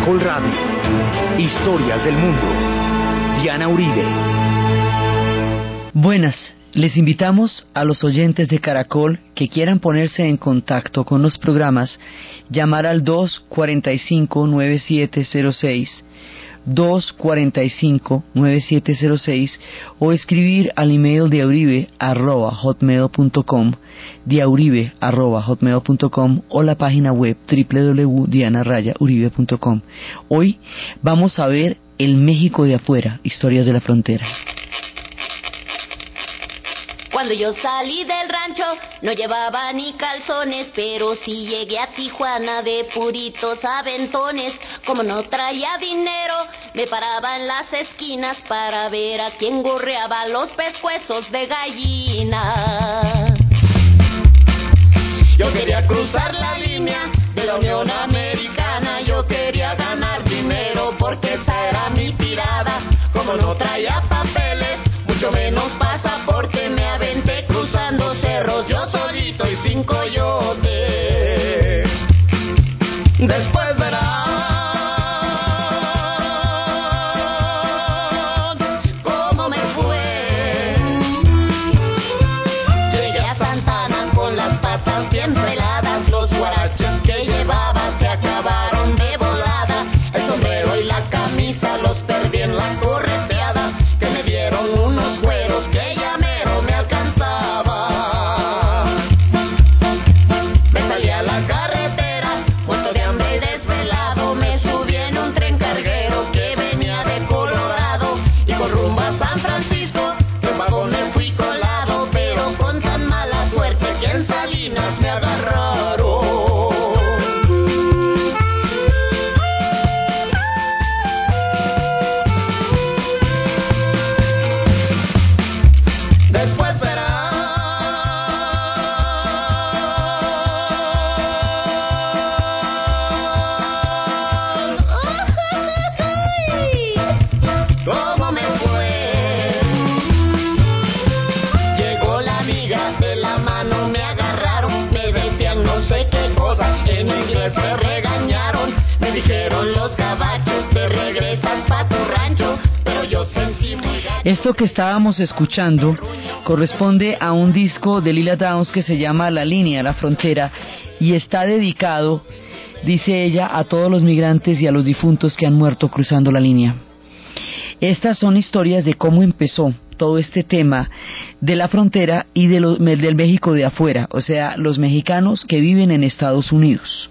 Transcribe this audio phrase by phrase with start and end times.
[0.00, 0.50] Caracol Radio.
[1.38, 2.40] Historias del mundo.
[3.42, 4.02] Diana Uribe.
[5.92, 6.54] Buenas.
[6.72, 12.00] Les invitamos a los oyentes de Caracol que quieran ponerse en contacto con los programas,
[12.48, 16.04] llamar al 245-9706,
[16.66, 19.58] 245-9706
[19.98, 23.72] o escribir al email de auribe arroba hotmail.com,
[24.24, 29.80] diauribe arroba hotmail.com o la página web www.dianarayauribe.com.
[30.28, 30.58] Hoy
[31.02, 34.26] vamos a ver el México de afuera, historias de la frontera.
[37.12, 38.64] Cuando yo salí del rancho
[39.02, 44.54] no llevaba ni calzones, pero si llegué a Tijuana de puritos aventones.
[44.86, 46.36] Como no traía dinero,
[46.74, 53.34] me paraba en las esquinas para ver a quién gorreaba los pescuezos de gallina.
[55.36, 61.68] Yo quería cruzar la línea de la Unión Americana, yo quería ganar dinero porque esa
[61.70, 62.82] era mi tirada.
[63.12, 64.02] Como no traía
[69.84, 70.19] solito y
[154.80, 155.94] estábamos escuchando
[156.42, 160.50] corresponde a un disco de Lila Downs que se llama La línea, la frontera,
[160.98, 162.24] y está dedicado,
[162.86, 166.40] dice ella, a todos los migrantes y a los difuntos que han muerto cruzando la
[166.40, 166.76] línea.
[167.78, 170.88] Estas son historias de cómo empezó todo este tema
[171.42, 172.60] de la frontera y de
[172.96, 177.10] del México de afuera, o sea, los mexicanos que viven en Estados Unidos.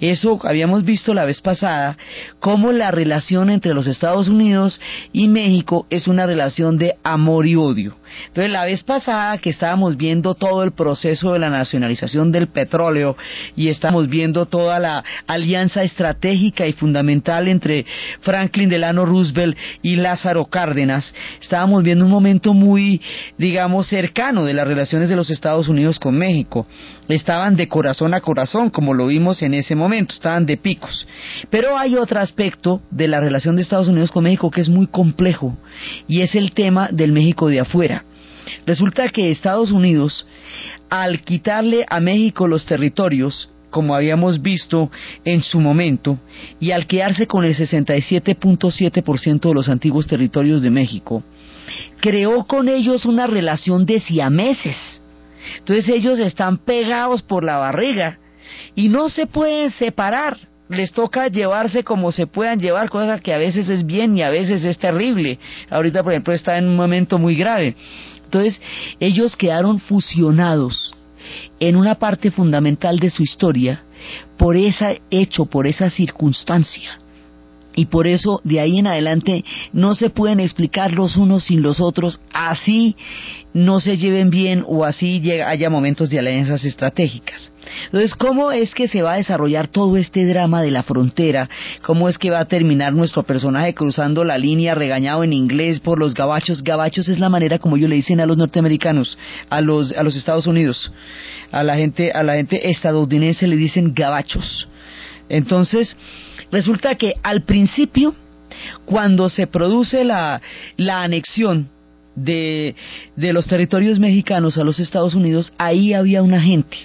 [0.00, 1.96] Eso habíamos visto la vez pasada,
[2.38, 4.80] cómo la relación entre los Estados Unidos
[5.12, 7.99] y México es una relación de amor y odio.
[8.28, 13.16] Entonces la vez pasada que estábamos viendo todo el proceso de la nacionalización del petróleo
[13.56, 17.86] y estamos viendo toda la alianza estratégica y fundamental entre
[18.20, 23.00] Franklin Delano Roosevelt y Lázaro Cárdenas, estábamos viendo un momento muy,
[23.38, 26.66] digamos, cercano de las relaciones de los Estados Unidos con México.
[27.08, 31.06] Estaban de corazón a corazón, como lo vimos en ese momento, estaban de picos.
[31.50, 34.86] Pero hay otro aspecto de la relación de Estados Unidos con México que es muy
[34.86, 35.56] complejo
[36.08, 37.99] y es el tema del México de afuera.
[38.66, 40.26] Resulta que Estados Unidos,
[40.88, 44.90] al quitarle a México los territorios, como habíamos visto
[45.24, 46.18] en su momento,
[46.58, 51.22] y al quedarse con el 67.7% de los antiguos territorios de México,
[52.00, 54.76] creó con ellos una relación de siameses.
[55.58, 58.18] Entonces ellos están pegados por la barriga
[58.74, 60.36] y no se pueden separar.
[60.68, 64.30] Les toca llevarse como se puedan llevar, cosa que a veces es bien y a
[64.30, 65.38] veces es terrible.
[65.68, 67.74] Ahorita, por ejemplo, está en un momento muy grave.
[68.30, 68.62] Entonces,
[69.00, 70.94] ellos quedaron fusionados
[71.58, 73.82] en una parte fundamental de su historia
[74.38, 76.99] por ese hecho, por esa circunstancia.
[77.76, 81.80] Y por eso de ahí en adelante no se pueden explicar los unos sin los
[81.80, 82.96] otros, así
[83.52, 87.50] no se lleven bien o así haya momentos de alianzas estratégicas.
[87.86, 91.48] Entonces, ¿cómo es que se va a desarrollar todo este drama de la frontera?
[91.82, 95.98] ¿Cómo es que va a terminar nuestro personaje cruzando la línea regañado en inglés por
[95.98, 96.62] los gabachos?
[96.62, 99.18] Gabachos es la manera como ellos le dicen a los norteamericanos,
[99.48, 100.90] a los, a los Estados Unidos.
[101.52, 104.68] A la gente, a la gente estadounidense le dicen gabachos.
[105.28, 105.96] Entonces,
[106.50, 108.14] resulta que al principio,
[108.84, 110.40] cuando se produce la,
[110.78, 111.68] anexión
[112.14, 112.74] de,
[113.16, 116.76] de los territorios mexicanos a los Estados Unidos, ahí había una gente,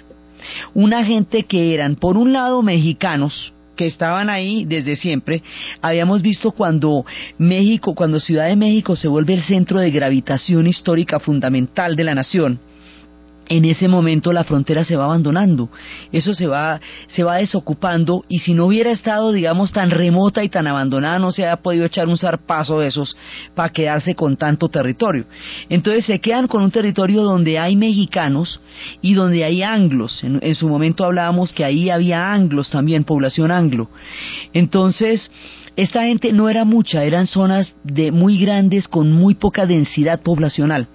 [0.74, 5.42] una gente que eran, por un lado, mexicanos, que estaban ahí desde siempre,
[5.82, 7.04] habíamos visto cuando
[7.38, 12.14] México, cuando Ciudad de México se vuelve el centro de gravitación histórica fundamental de la
[12.14, 12.58] nación,
[13.48, 15.68] en ese momento la frontera se va abandonando,
[16.12, 20.48] eso se va, se va desocupando y si no hubiera estado, digamos, tan remota y
[20.48, 23.16] tan abandonada, no se ha podido echar un zarpazo de esos
[23.54, 25.26] para quedarse con tanto territorio.
[25.68, 28.60] Entonces se quedan con un territorio donde hay mexicanos
[29.00, 30.22] y donde hay anglos.
[30.24, 33.88] En, en su momento hablábamos que ahí había anglos también, población anglo.
[34.52, 35.30] Entonces,
[35.76, 40.88] esta gente no era mucha, eran zonas de muy grandes con muy poca densidad poblacional,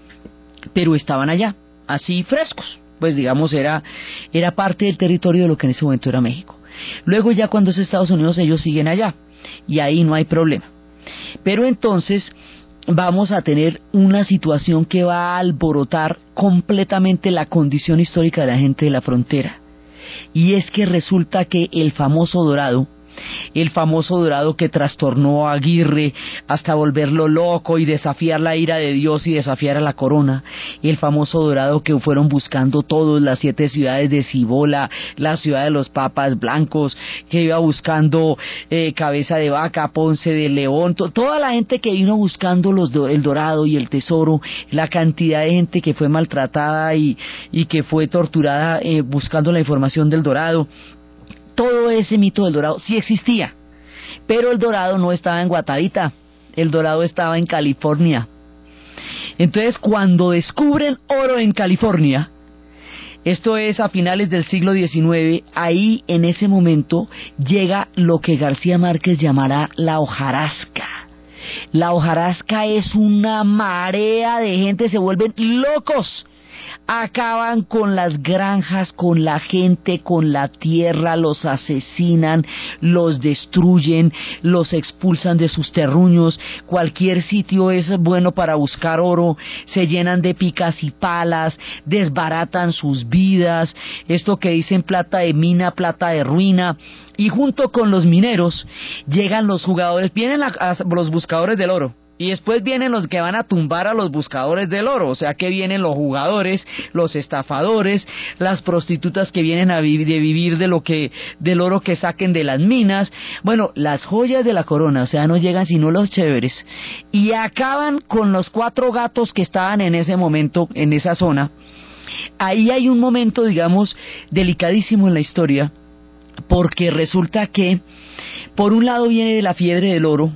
[0.73, 1.55] pero estaban allá
[1.93, 2.79] así frescos.
[2.99, 3.81] Pues digamos, era,
[4.31, 6.55] era parte del territorio de lo que en ese momento era México.
[7.05, 9.15] Luego ya cuando es Estados Unidos ellos siguen allá
[9.67, 10.65] y ahí no hay problema.
[11.43, 12.31] Pero entonces
[12.87, 18.57] vamos a tener una situación que va a alborotar completamente la condición histórica de la
[18.57, 19.57] gente de la frontera.
[20.33, 22.87] Y es que resulta que el famoso Dorado,
[23.53, 26.13] el famoso dorado que trastornó a Aguirre
[26.47, 30.43] hasta volverlo loco y desafiar la ira de Dios y desafiar a la corona,
[30.81, 35.71] el famoso dorado que fueron buscando todos las siete ciudades de Cibola, la ciudad de
[35.71, 36.97] los papas blancos,
[37.29, 38.37] que iba buscando
[38.69, 43.23] eh, cabeza de vaca, Ponce de León, toda la gente que vino buscando los el
[43.23, 47.17] dorado y el tesoro, la cantidad de gente que fue maltratada y,
[47.51, 50.67] y que fue torturada eh, buscando la información del dorado
[51.55, 53.53] todo ese mito del dorado sí existía,
[54.27, 56.13] pero el dorado no estaba en Guatavita,
[56.55, 58.27] el dorado estaba en California.
[59.37, 62.29] Entonces, cuando descubren oro en California,
[63.23, 67.07] esto es a finales del siglo XIX, ahí en ese momento
[67.37, 70.87] llega lo que García Márquez llamará la hojarasca.
[71.71, 76.25] La hojarasca es una marea de gente, se vuelven locos
[76.87, 82.45] acaban con las granjas, con la gente, con la tierra, los asesinan,
[82.79, 89.87] los destruyen, los expulsan de sus terruños, cualquier sitio es bueno para buscar oro, se
[89.87, 93.75] llenan de picas y palas, desbaratan sus vidas,
[94.07, 96.77] esto que dicen plata de mina, plata de ruina,
[97.17, 98.67] y junto con los mineros
[99.07, 100.41] llegan los jugadores, vienen
[100.89, 104.69] los buscadores del oro, y después vienen los que van a tumbar a los buscadores
[104.69, 106.63] del oro, o sea que vienen los jugadores,
[106.93, 108.05] los estafadores,
[108.37, 112.31] las prostitutas que vienen a vivir, de vivir de lo que, del oro que saquen
[112.31, 113.11] de las minas.
[113.41, 116.63] Bueno, las joyas de la corona, o sea, no llegan sino los chéveres.
[117.11, 121.49] Y acaban con los cuatro gatos que estaban en ese momento, en esa zona.
[122.37, 123.97] Ahí hay un momento, digamos,
[124.29, 125.71] delicadísimo en la historia,
[126.47, 127.79] porque resulta que,
[128.55, 130.31] por un lado viene la fiebre del oro,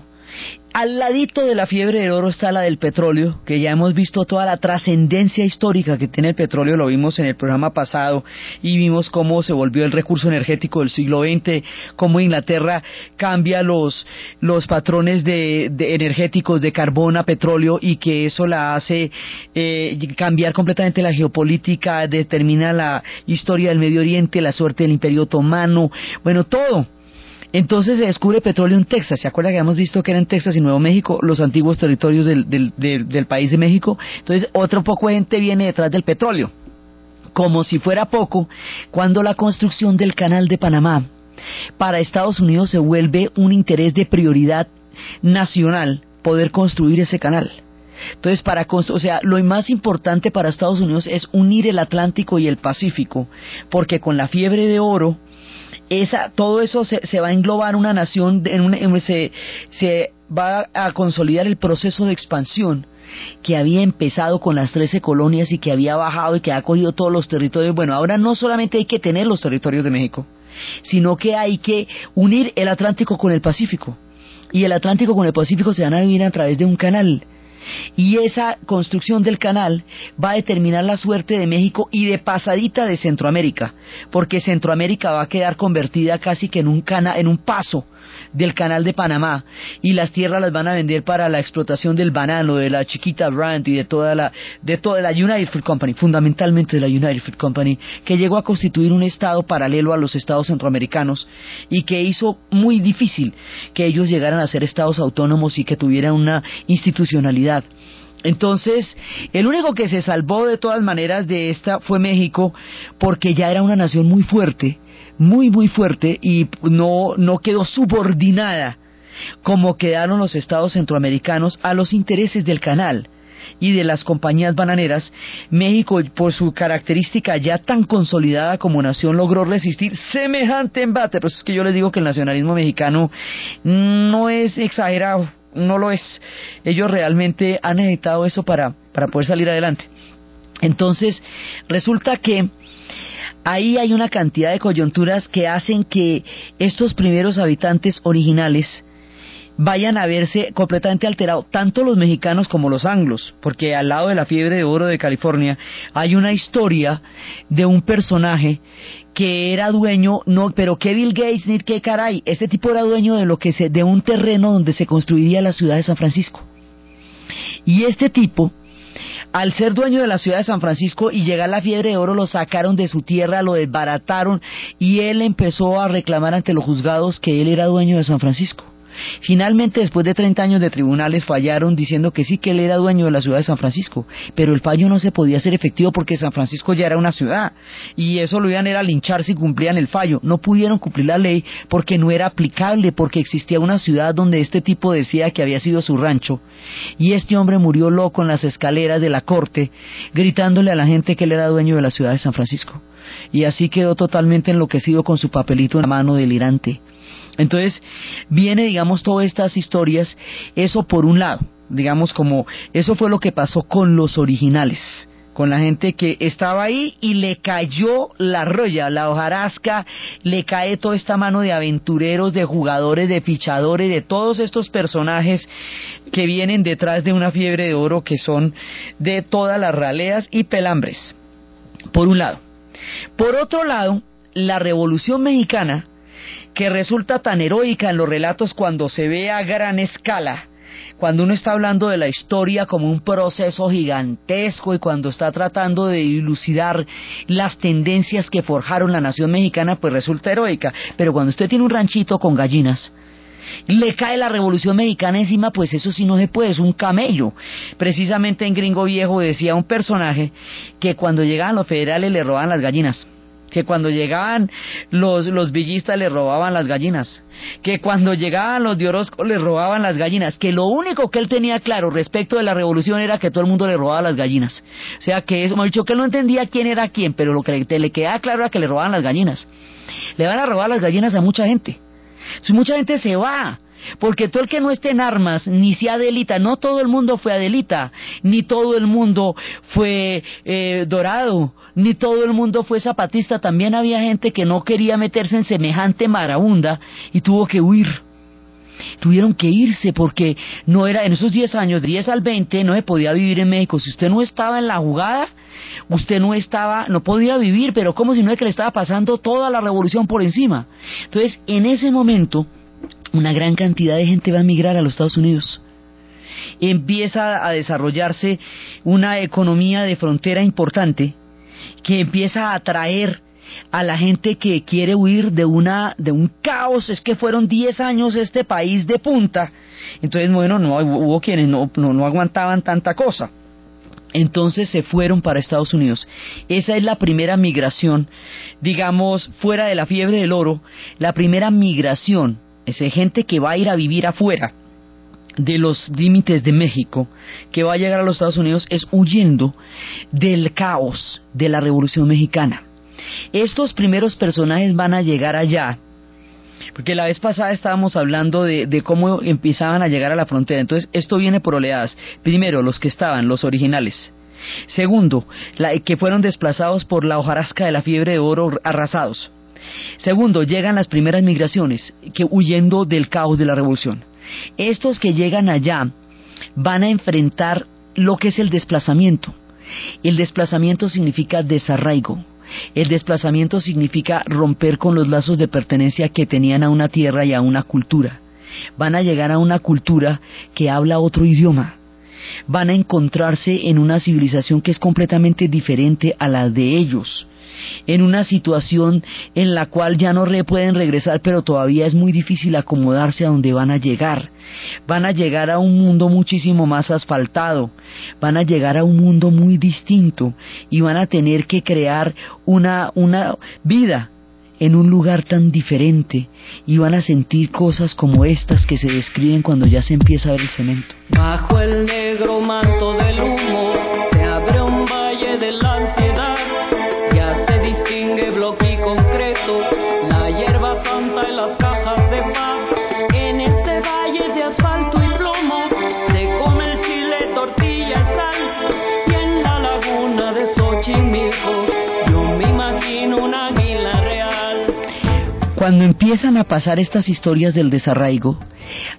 [0.76, 4.26] al ladito de la fiebre del oro está la del petróleo, que ya hemos visto
[4.26, 8.26] toda la trascendencia histórica que tiene el petróleo, lo vimos en el programa pasado
[8.62, 11.64] y vimos cómo se volvió el recurso energético del siglo XX,
[11.96, 12.84] cómo Inglaterra
[13.16, 14.06] cambia los,
[14.42, 19.12] los patrones de, energéticos de carbón a petróleo y que eso la hace
[19.54, 25.22] eh, cambiar completamente la geopolítica, determina la historia del Medio Oriente, la suerte del Imperio
[25.22, 25.90] Otomano,
[26.22, 26.86] bueno, todo
[27.58, 29.20] entonces se descubre petróleo en Texas.
[29.22, 32.26] ¿Se acuerda que habíamos visto que era en Texas y Nuevo México, los antiguos territorios
[32.26, 33.98] del, del, país de México?
[34.20, 36.52] Entonces, otro poco de gente viene detrás del petróleo.
[37.34, 38.50] Como si fuera poco,
[38.92, 41.06] cuando la construcción del canal de Panamá
[41.78, 44.68] para Estados Unidos se vuelve un interés de prioridad
[45.22, 47.52] nacional poder construir ese canal.
[48.16, 52.48] Entonces, para o sea, lo más importante para Estados Unidos es unir el Atlántico y
[52.48, 53.28] el Pacífico,
[53.70, 55.18] porque con la fiebre de oro
[55.90, 59.32] esa, todo eso se, se va a englobar una nación, en se,
[59.72, 62.88] se va a consolidar el proceso de expansión
[63.44, 66.92] que había empezado con las 13 colonias y que había bajado y que ha cogido
[66.92, 67.76] todos los territorios.
[67.76, 70.26] Bueno, ahora no solamente hay que tener los territorios de México,
[70.84, 73.98] sino que hay que unir el Atlántico con el Pacífico.
[74.52, 77.24] Y el Atlántico con el Pacífico se van a vivir a través de un canal.
[77.96, 79.84] Y esa construcción del canal
[80.24, 83.74] va a determinar la suerte de México y de pasadita de Centroamérica,
[84.12, 87.86] porque Centroamérica va a quedar convertida casi que en un, cana, en un paso
[88.34, 89.46] del canal de Panamá
[89.82, 93.30] y las tierras las van a vender para la explotación del banano, de la chiquita
[93.30, 94.32] brand y de toda la
[94.62, 98.44] de toda la United Fruit Company, fundamentalmente de la United Fruit Company, que llegó a
[98.44, 101.28] constituir un estado paralelo a los estados centroamericanos
[101.70, 103.34] y que hizo muy difícil
[103.74, 107.64] que ellos llegaran a ser estados autónomos y que tuvieran una institucionalidad.
[108.24, 108.98] Entonces,
[109.34, 112.56] el único que se salvó de todas maneras de esta fue México,
[112.98, 114.80] porque ya era una nación muy fuerte
[115.18, 118.78] muy muy fuerte y no, no quedó subordinada
[119.44, 123.10] como quedaron los estados centroamericanos a los intereses del canal.
[123.60, 125.14] y de las compañías bananeras,
[125.52, 131.22] México, por su característica ya tan consolidada como nación, logró resistir semejante embate.
[131.22, 133.12] Pues es que yo les digo que el nacionalismo mexicano
[133.64, 136.02] no es exagerado, no lo es.
[136.64, 139.86] Ellos realmente han necesitado eso para, para poder salir adelante.
[140.62, 141.22] Entonces,
[141.68, 142.50] resulta que
[143.46, 146.24] ahí hay una cantidad de coyunturas que hacen que
[146.60, 148.84] estos primeros habitantes originales
[149.58, 154.16] vayan a verse completamente alterados, tanto los mexicanos como los anglos, porque al lado de
[154.16, 155.58] la fiebre de oro de California
[155.94, 157.02] hay una historia
[157.50, 158.60] de un personaje
[159.14, 163.16] que era dueño, no, pero que Bill Gates ni qué caray, este tipo era dueño
[163.16, 166.42] de lo que se, de un terreno donde se construiría la ciudad de San Francisco.
[167.64, 168.52] Y este tipo
[169.36, 172.14] al ser dueño de la ciudad de San Francisco y llegar la fiebre de oro,
[172.14, 174.42] lo sacaron de su tierra, lo desbarataron
[174.80, 178.64] y él empezó a reclamar ante los juzgados que él era dueño de San Francisco.
[179.22, 183.06] Finalmente, después de 30 años de tribunales, fallaron diciendo que sí que él era dueño
[183.06, 186.18] de la ciudad de San Francisco, pero el fallo no se podía hacer efectivo porque
[186.18, 187.54] San Francisco ya era una ciudad
[187.96, 190.20] y eso lo iban a linchar si cumplían el fallo.
[190.24, 194.62] No pudieron cumplir la ley porque no era aplicable, porque existía una ciudad donde este
[194.62, 196.42] tipo decía que había sido su rancho
[196.98, 199.72] y este hombre murió loco en las escaleras de la corte
[200.14, 202.82] gritándole a la gente que él era dueño de la ciudad de San Francisco.
[203.32, 206.82] Y así quedó totalmente enloquecido con su papelito en la mano delirante.
[207.38, 207.82] Entonces,
[208.30, 210.18] viene, digamos, todas estas historias,
[210.56, 214.80] eso por un lado, digamos, como eso fue lo que pasó con los originales
[215.36, 219.86] con la gente que estaba ahí y le cayó la roya, la hojarasca,
[220.24, 225.48] le cae toda esta mano de aventureros, de jugadores, de fichadores, de todos estos personajes
[226.14, 228.54] que vienen detrás de una fiebre de oro que son
[228.98, 231.14] de todas las raleas y pelambres,
[231.92, 232.45] por un lado.
[233.18, 234.02] Por otro lado,
[234.34, 235.88] la Revolución Mexicana
[236.54, 240.46] que resulta tan heroica en los relatos cuando se ve a gran escala,
[240.98, 245.88] cuando uno está hablando de la historia como un proceso gigantesco y cuando está tratando
[245.88, 246.86] de dilucidar
[247.28, 250.74] las tendencias que forjaron la nación mexicana, pues resulta heroica.
[250.96, 252.94] Pero cuando usted tiene un ranchito con gallinas,
[253.68, 257.34] le cae la revolución mexicana encima, pues eso sí no se puede, es un camello.
[257.78, 260.32] Precisamente en Gringo Viejo decía un personaje
[260.80, 263.08] que cuando llegaban los federales le roban las gallinas
[263.56, 264.52] que cuando llegaban
[264.90, 267.24] los, villistas le robaban las gallinas,
[267.62, 271.30] que cuando llegaban los de Orozco le robaban las gallinas, que lo único que él
[271.30, 274.62] tenía claro respecto de la revolución era que todo el mundo le robaba las gallinas.
[275.00, 277.44] O sea que eso, me dicho que él no entendía quién era quién, pero lo
[277.44, 279.48] que le, le quedaba claro era que le robaban las gallinas.
[280.18, 281.80] Le van a robar las gallinas a mucha gente.
[282.50, 283.60] Mucha gente se va,
[284.00, 287.18] porque todo el que no esté en armas, ni sea Adelita, no todo el mundo
[287.18, 287.92] fue Adelita,
[288.24, 289.36] ni todo el mundo
[289.74, 293.40] fue eh, Dorado, ni todo el mundo fue Zapatista.
[293.40, 296.80] También había gente que no quería meterse en semejante marabunda
[297.12, 298.05] y tuvo que huir.
[299.00, 302.76] Tuvieron que irse porque no era, en esos 10 años, de 10 al 20, no
[302.76, 303.80] se podía vivir en México.
[303.80, 305.28] Si usted no estaba en la jugada,
[305.90, 309.18] usted no estaba, no podía vivir, pero como si no es que le estaba pasando
[309.18, 310.68] toda la revolución por encima.
[311.06, 312.46] Entonces, en ese momento,
[313.14, 315.62] una gran cantidad de gente va a emigrar a los Estados Unidos.
[316.60, 318.40] Empieza a desarrollarse
[318.84, 321.16] una economía de frontera importante
[321.84, 323.22] que empieza a atraer
[323.72, 327.80] a la gente que quiere huir de una de un caos es que fueron 10
[327.80, 329.52] años este país de punta
[330.02, 333.30] entonces bueno no hubo quienes no, no, no aguantaban tanta cosa
[334.14, 336.08] entonces se fueron para Estados Unidos.
[336.48, 338.08] Esa es la primera migración,
[338.62, 340.62] digamos, fuera de la fiebre del oro,
[341.00, 344.54] la primera migración es gente que va a ir a vivir afuera
[345.38, 347.08] de los límites de México,
[347.52, 349.54] que va a llegar a los Estados Unidos, es huyendo
[350.12, 352.64] del caos de la Revolución Mexicana.
[353.34, 355.80] Estos primeros personajes van a llegar allá,
[356.74, 360.90] porque la vez pasada estábamos hablando de, cómo empezaban a llegar a la frontera, entonces
[360.94, 361.98] esto viene por oleadas.
[362.24, 364.14] Primero, los que estaban, los originales.
[364.68, 365.26] Segundo,
[365.84, 369.32] que fueron desplazados por la hojarasca de la fiebre de oro arrasados.
[369.98, 374.04] Segundo, llegan las primeras migraciones, que huyendo del caos de la revolución.
[374.58, 375.92] Estos que llegan allá
[376.56, 379.34] van a enfrentar lo que es el desplazamiento.
[380.04, 382.24] El desplazamiento significa desarraigo.
[382.74, 387.34] El desplazamiento significa romper con los lazos de pertenencia que tenían a una tierra y
[387.34, 388.20] a una cultura.
[388.78, 390.22] Van a llegar a una cultura
[390.54, 391.76] que habla otro idioma.
[392.48, 397.28] Van a encontrarse en una civilización que es completamente diferente a la de ellos
[397.88, 402.56] en una situación en la cual ya no pueden regresar, pero todavía es muy difícil
[402.56, 404.30] acomodarse a donde van a llegar.
[404.88, 407.72] Van a llegar a un mundo muchísimo más asfaltado,
[408.20, 410.34] van a llegar a un mundo muy distinto
[410.70, 412.14] y van a tener que crear
[412.46, 414.10] una, una vida
[414.60, 416.30] en un lugar tan diferente
[416.66, 420.32] y van a sentir cosas como estas que se describen cuando ya se empieza a
[420.34, 420.96] ver el cemento.
[421.10, 423.35] Bajo el negro manto del humo
[445.66, 448.38] Cuando empiezan a pasar estas historias del desarraigo,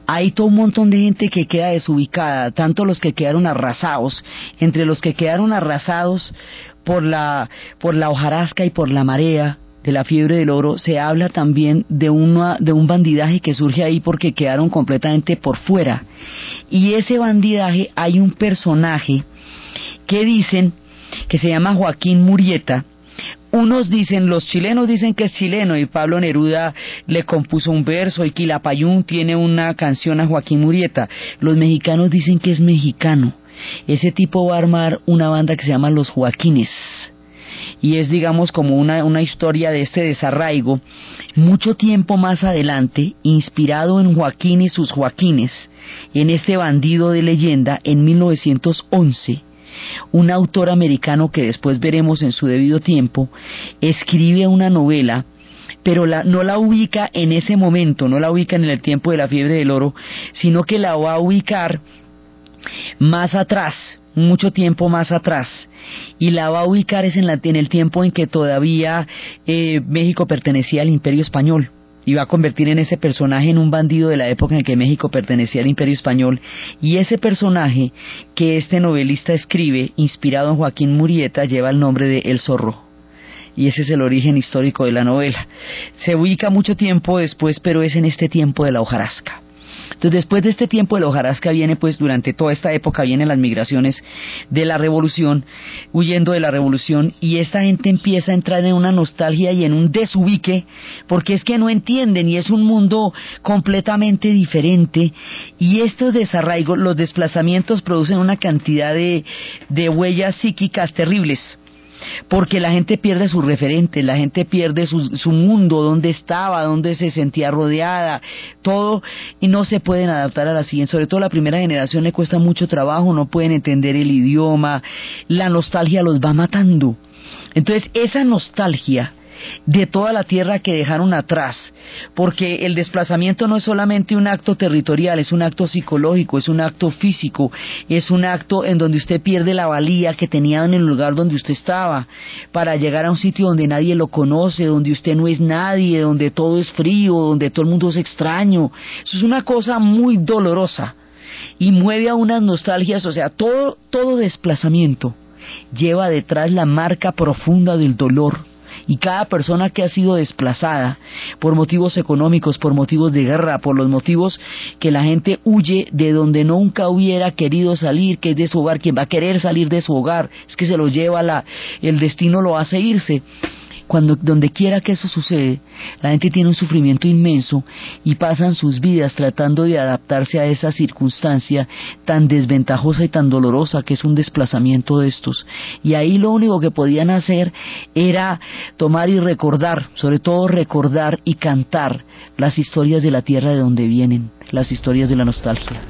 [0.04, 4.24] hay todo un montón de gente que queda desubicada, tanto los que quedaron arrasados,
[4.58, 6.34] entre los que quedaron arrasados
[6.84, 10.98] por la, por la hojarasca y por la marea de la fiebre del oro, se
[10.98, 16.02] habla también de, una, de un bandidaje que surge ahí porque quedaron completamente por fuera.
[16.68, 19.22] Y ese bandidaje hay un personaje
[20.08, 20.72] que dicen
[21.28, 22.84] que se llama Joaquín Murieta,
[23.56, 26.74] unos dicen, los chilenos dicen que es chileno y Pablo Neruda
[27.06, 31.08] le compuso un verso y Quilapayún tiene una canción a Joaquín Murieta.
[31.40, 33.34] Los mexicanos dicen que es mexicano.
[33.86, 36.70] Ese tipo va a armar una banda que se llama Los Joaquines.
[37.80, 40.80] Y es, digamos, como una, una historia de este desarraigo.
[41.34, 45.70] Mucho tiempo más adelante, inspirado en Joaquín y sus Joaquines,
[46.14, 49.42] en este bandido de leyenda, en 1911,
[50.12, 53.28] un autor americano que después veremos en su debido tiempo,
[53.80, 55.24] escribe una novela
[55.82, 59.18] pero la, no la ubica en ese momento, no la ubica en el tiempo de
[59.18, 59.94] la fiebre del oro,
[60.32, 61.80] sino que la va a ubicar
[62.98, 63.74] más atrás,
[64.16, 65.68] mucho tiempo más atrás,
[66.18, 69.06] y la va a ubicar es en, la, en el tiempo en que todavía
[69.46, 71.70] eh, México pertenecía al Imperio Español
[72.06, 74.76] y va a convertir en ese personaje en un bandido de la época en que
[74.76, 76.40] México pertenecía al Imperio Español
[76.80, 77.92] y ese personaje
[78.34, 82.86] que este novelista escribe, inspirado en Joaquín Murieta, lleva el nombre de El Zorro
[83.56, 85.48] y ese es el origen histórico de la novela.
[85.96, 89.42] Se ubica mucho tiempo después, pero es en este tiempo de la hojarasca.
[89.92, 93.28] Entonces, después de este tiempo de la hojarasca viene, pues, durante toda esta época vienen
[93.28, 94.02] las migraciones
[94.50, 95.44] de la revolución,
[95.92, 99.72] huyendo de la revolución, y esta gente empieza a entrar en una nostalgia y en
[99.72, 100.64] un desubique,
[101.06, 105.12] porque es que no entienden y es un mundo completamente diferente,
[105.58, 109.24] y estos desarraigos, los desplazamientos producen una cantidad de,
[109.68, 111.58] de huellas psíquicas terribles
[112.28, 116.94] porque la gente pierde su referente, la gente pierde su, su mundo, dónde estaba, dónde
[116.94, 118.20] se sentía rodeada,
[118.62, 119.02] todo,
[119.40, 120.92] y no se pueden adaptar a la siguiente.
[120.92, 124.82] Sobre todo la primera generación le cuesta mucho trabajo, no pueden entender el idioma,
[125.28, 126.96] la nostalgia los va matando.
[127.54, 129.14] Entonces, esa nostalgia
[129.66, 131.72] de toda la tierra que dejaron atrás,
[132.14, 136.60] porque el desplazamiento no es solamente un acto territorial, es un acto psicológico, es un
[136.60, 137.50] acto físico,
[137.88, 141.34] es un acto en donde usted pierde la valía que tenía en el lugar donde
[141.34, 142.06] usted estaba,
[142.52, 146.30] para llegar a un sitio donde nadie lo conoce, donde usted no es nadie, donde
[146.30, 148.70] todo es frío, donde todo el mundo es extraño.
[149.04, 150.94] Eso es una cosa muy dolorosa
[151.58, 155.14] y mueve a unas nostalgias, o sea, todo, todo desplazamiento
[155.76, 158.38] lleva detrás la marca profunda del dolor
[158.86, 160.98] y cada persona que ha sido desplazada
[161.38, 164.40] por motivos económicos, por motivos de guerra, por los motivos
[164.78, 168.80] que la gente huye de donde nunca hubiera querido salir, que es de su hogar,
[168.80, 171.44] quien va a querer salir de su hogar, es que se lo lleva la,
[171.82, 173.22] el destino lo hace irse
[173.86, 175.60] cuando donde quiera que eso sucede,
[176.02, 177.64] la gente tiene un sufrimiento inmenso
[178.04, 181.68] y pasan sus vidas tratando de adaptarse a esa circunstancia
[182.04, 185.46] tan desventajosa y tan dolorosa que es un desplazamiento de estos.
[185.82, 187.52] Y ahí lo único que podían hacer
[187.94, 188.40] era
[188.76, 192.04] tomar y recordar, sobre todo recordar y cantar
[192.36, 195.80] las historias de la tierra de donde vienen, las historias de la nostalgia.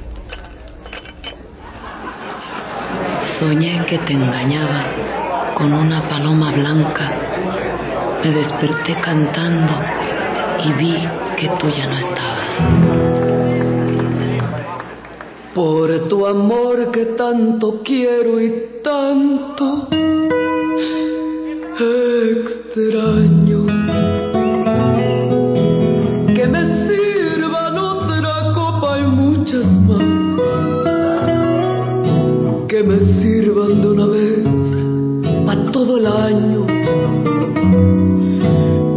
[3.39, 4.85] Soñé que te engañaba
[5.55, 7.26] con una paloma blanca
[8.23, 9.73] me desperté cantando
[10.63, 12.49] y vi que tú ya no estabas.
[15.53, 19.87] Por tu amor que tanto quiero y tanto
[21.79, 23.65] extraño.
[26.35, 30.01] Que me sirvan otra copa y muchas más.
[32.67, 34.39] Que me sirvan de una vez
[35.45, 36.76] para todo el año.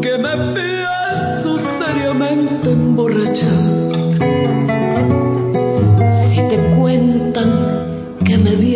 [0.02, 3.62] Que me pienso seriamente emborrachar.
[6.34, 7.50] Si te cuentan
[8.24, 8.69] que me vieron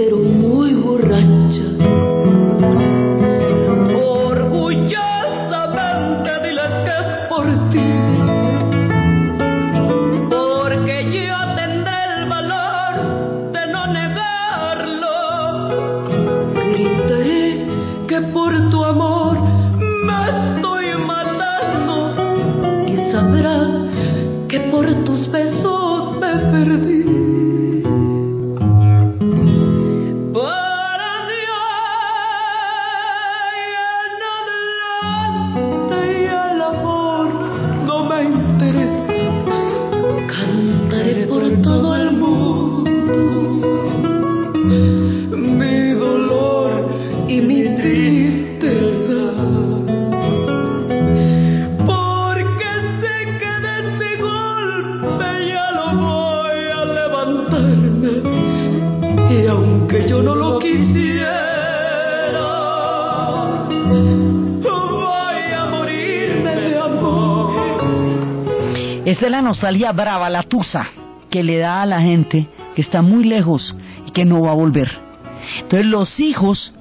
[69.45, 70.87] La nostalgia brava, la tusa,
[71.29, 73.77] que le da a la gente que está muy lejos
[74.07, 74.91] y que no va a volver.
[75.59, 76.73] Entonces los hijos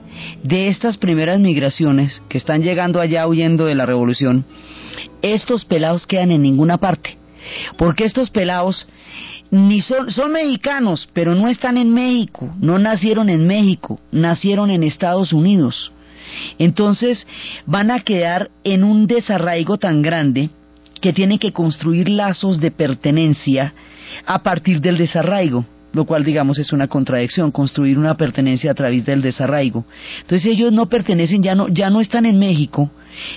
[0.43, 4.45] de estas primeras migraciones que están llegando allá huyendo de la revolución,
[5.21, 7.17] estos pelados quedan en ninguna parte.
[7.77, 8.87] Porque estos pelados
[9.51, 14.83] ni son, son mexicanos, pero no están en México, no nacieron en México, nacieron en
[14.83, 15.91] Estados Unidos.
[16.59, 17.27] Entonces
[17.65, 20.49] van a quedar en un desarraigo tan grande
[21.03, 23.73] que tienen que construir lazos de pertenencia
[24.25, 29.05] a partir del desarraigo, lo cual digamos es una contradicción, construir una pertenencia a través
[29.05, 29.83] del desarraigo.
[30.21, 32.89] Entonces ellos no pertenecen, ya no, ya no están en México,